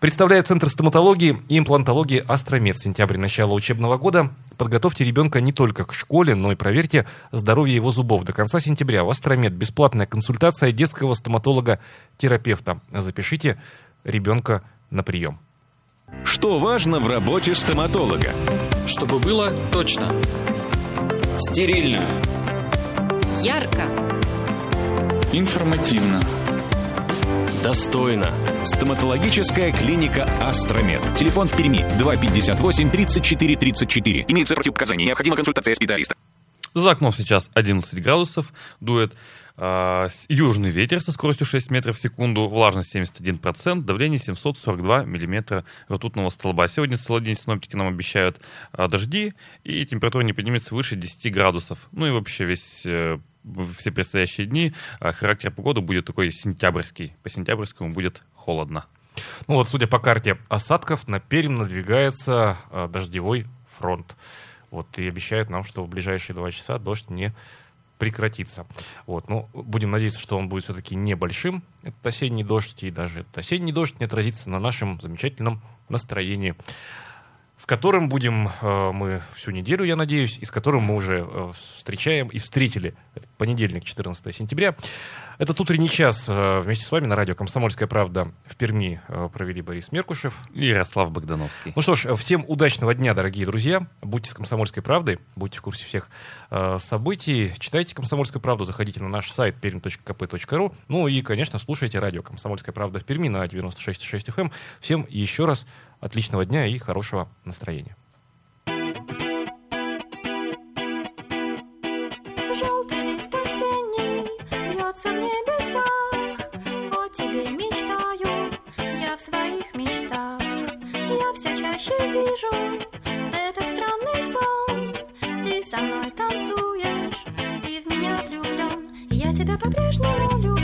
представляет 0.00 0.46
Центр 0.46 0.68
стоматологии 0.68 1.42
и 1.48 1.58
имплантологии 1.58 2.22
«Астромед». 2.26 2.78
Сентябрь, 2.78 3.16
начало 3.16 3.52
учебного 3.52 3.96
года. 3.96 4.30
Подготовьте 4.58 5.04
ребенка 5.04 5.40
не 5.40 5.52
только 5.52 5.84
к 5.84 5.94
школе, 5.94 6.34
но 6.34 6.52
и 6.52 6.56
проверьте 6.56 7.06
здоровье 7.32 7.74
его 7.74 7.90
зубов. 7.90 8.24
До 8.24 8.32
конца 8.32 8.60
сентября 8.60 9.04
в 9.04 9.10
«Астромед» 9.10 9.52
бесплатная 9.52 10.06
консультация 10.06 10.72
детского 10.72 11.14
стоматолога-терапевта. 11.14 12.80
Запишите 12.92 13.58
ребенка 14.04 14.62
на 14.90 15.02
прием. 15.02 15.38
Что 16.24 16.58
важно 16.58 17.00
в 17.00 17.08
работе 17.08 17.54
стоматолога? 17.54 18.32
Чтобы 18.86 19.18
было 19.18 19.50
точно. 19.72 20.14
Стерильно. 21.38 22.06
Ярко. 23.42 23.88
Информативно. 25.32 26.20
Достойно. 27.62 28.30
Стоматологическая 28.62 29.72
клиника 29.72 30.28
«Астромед». 30.42 31.00
Телефон 31.16 31.48
в 31.48 31.56
Перми 31.56 31.84
258 31.98 32.90
34 32.90 33.56
34. 33.56 34.24
Имеется 34.28 34.54
противопоказания. 34.54 35.06
Необходима 35.06 35.36
консультация 35.36 35.74
специалиста. 35.74 36.14
За 36.74 36.90
окном 36.90 37.12
сейчас 37.14 37.48
11 37.54 38.02
градусов, 38.02 38.52
дует 38.80 39.14
южный 39.56 40.70
ветер 40.70 41.00
со 41.00 41.12
скоростью 41.12 41.46
6 41.46 41.70
метров 41.70 41.96
в 41.96 42.00
секунду, 42.00 42.48
влажность 42.48 42.94
71%, 42.94 43.82
давление 43.82 44.18
742 44.18 45.04
миллиметра 45.04 45.64
ртутного 45.88 46.30
столба. 46.30 46.66
Сегодня 46.66 46.96
целый 46.96 47.22
день 47.22 47.36
синоптики 47.36 47.76
нам 47.76 47.86
обещают 47.86 48.40
э, 48.72 48.88
дожди, 48.88 49.34
и 49.62 49.86
температура 49.86 50.22
не 50.22 50.32
поднимется 50.32 50.74
выше 50.74 50.96
10 50.96 51.32
градусов. 51.32 51.88
Ну 51.92 52.06
и 52.06 52.10
вообще 52.10 52.44
весь 52.44 52.82
э, 52.84 53.18
все 53.78 53.92
предстоящие 53.92 54.48
дни 54.48 54.74
э, 55.00 55.12
характер 55.12 55.52
погоды 55.52 55.80
будет 55.80 56.06
такой 56.06 56.32
сентябрьский. 56.32 57.14
По 57.22 57.30
сентябрьскому 57.30 57.92
будет 57.92 58.22
холодно. 58.34 58.86
Ну 59.46 59.54
вот, 59.54 59.68
судя 59.68 59.86
по 59.86 60.00
карте 60.00 60.36
осадков, 60.48 61.06
на 61.06 61.20
Пермь 61.20 61.58
надвигается 61.58 62.56
дождевой 62.88 63.46
фронт. 63.78 64.16
Вот, 64.72 64.98
и 64.98 65.06
обещают 65.06 65.50
нам, 65.50 65.62
что 65.62 65.84
в 65.84 65.88
ближайшие 65.88 66.34
два 66.34 66.50
часа 66.50 66.78
дождь 66.80 67.08
не 67.08 67.32
прекратится. 68.04 68.66
Вот, 69.06 69.30
ну, 69.30 69.48
будем 69.54 69.90
надеяться, 69.90 70.20
что 70.20 70.36
он 70.36 70.50
будет 70.50 70.64
все-таки 70.64 70.94
небольшим, 70.94 71.62
этот 71.82 72.06
осенний 72.06 72.44
дождь, 72.44 72.82
и 72.82 72.90
даже 72.90 73.20
этот 73.20 73.38
осенний 73.38 73.72
дождь 73.72 73.98
не 73.98 74.04
отразится 74.04 74.50
на 74.50 74.58
нашем 74.58 75.00
замечательном 75.00 75.62
настроении, 75.88 76.54
с 77.56 77.64
которым 77.64 78.10
будем 78.10 78.50
э, 78.60 78.92
мы 78.92 79.22
всю 79.34 79.52
неделю, 79.52 79.84
я 79.84 79.96
надеюсь, 79.96 80.36
и 80.38 80.44
с 80.44 80.50
которым 80.50 80.82
мы 80.82 80.96
уже 80.96 81.26
э, 81.26 81.52
встречаем 81.76 82.28
и 82.28 82.38
встретили 82.38 82.94
понедельник, 83.38 83.84
14 83.84 84.34
сентября. 84.34 84.76
Этот 85.36 85.60
утренний 85.60 85.88
час 85.88 86.26
э, 86.28 86.60
вместе 86.60 86.84
с 86.84 86.92
вами 86.92 87.06
на 87.06 87.16
радио 87.16 87.34
«Комсомольская 87.34 87.88
правда» 87.88 88.30
в 88.46 88.54
Перми 88.54 89.00
э, 89.08 89.28
провели 89.32 89.62
Борис 89.62 89.90
Меркушев 89.90 90.40
и 90.52 90.66
Ярослав 90.66 91.10
Богдановский. 91.10 91.72
Ну 91.74 91.82
что 91.82 91.96
ж, 91.96 92.14
всем 92.14 92.44
удачного 92.46 92.94
дня, 92.94 93.14
дорогие 93.14 93.44
друзья. 93.44 93.88
Будьте 94.00 94.30
с 94.30 94.34
«Комсомольской 94.34 94.80
правдой», 94.80 95.18
будьте 95.34 95.58
в 95.58 95.62
курсе 95.62 95.84
всех 95.86 96.08
э, 96.50 96.78
событий. 96.78 97.52
Читайте 97.58 97.96
«Комсомольскую 97.96 98.40
правду», 98.40 98.64
заходите 98.64 99.02
на 99.02 99.08
наш 99.08 99.32
сайт 99.32 99.56
perm.kp.ru. 99.60 100.72
Ну 100.86 101.08
и, 101.08 101.20
конечно, 101.20 101.58
слушайте 101.58 101.98
радио 101.98 102.22
«Комсомольская 102.22 102.72
правда» 102.72 103.00
в 103.00 103.04
Перми 103.04 103.26
на 103.26 103.44
96,6 103.44 104.26
FM. 104.26 104.34
Эм. 104.36 104.52
Всем 104.80 105.06
еще 105.08 105.46
раз 105.46 105.66
отличного 105.98 106.44
дня 106.44 106.66
и 106.66 106.78
хорошего 106.78 107.28
настроения. 107.44 107.96
Тебя 129.56 129.70
по-прежнему 129.70 130.30
люблю, 130.30 130.63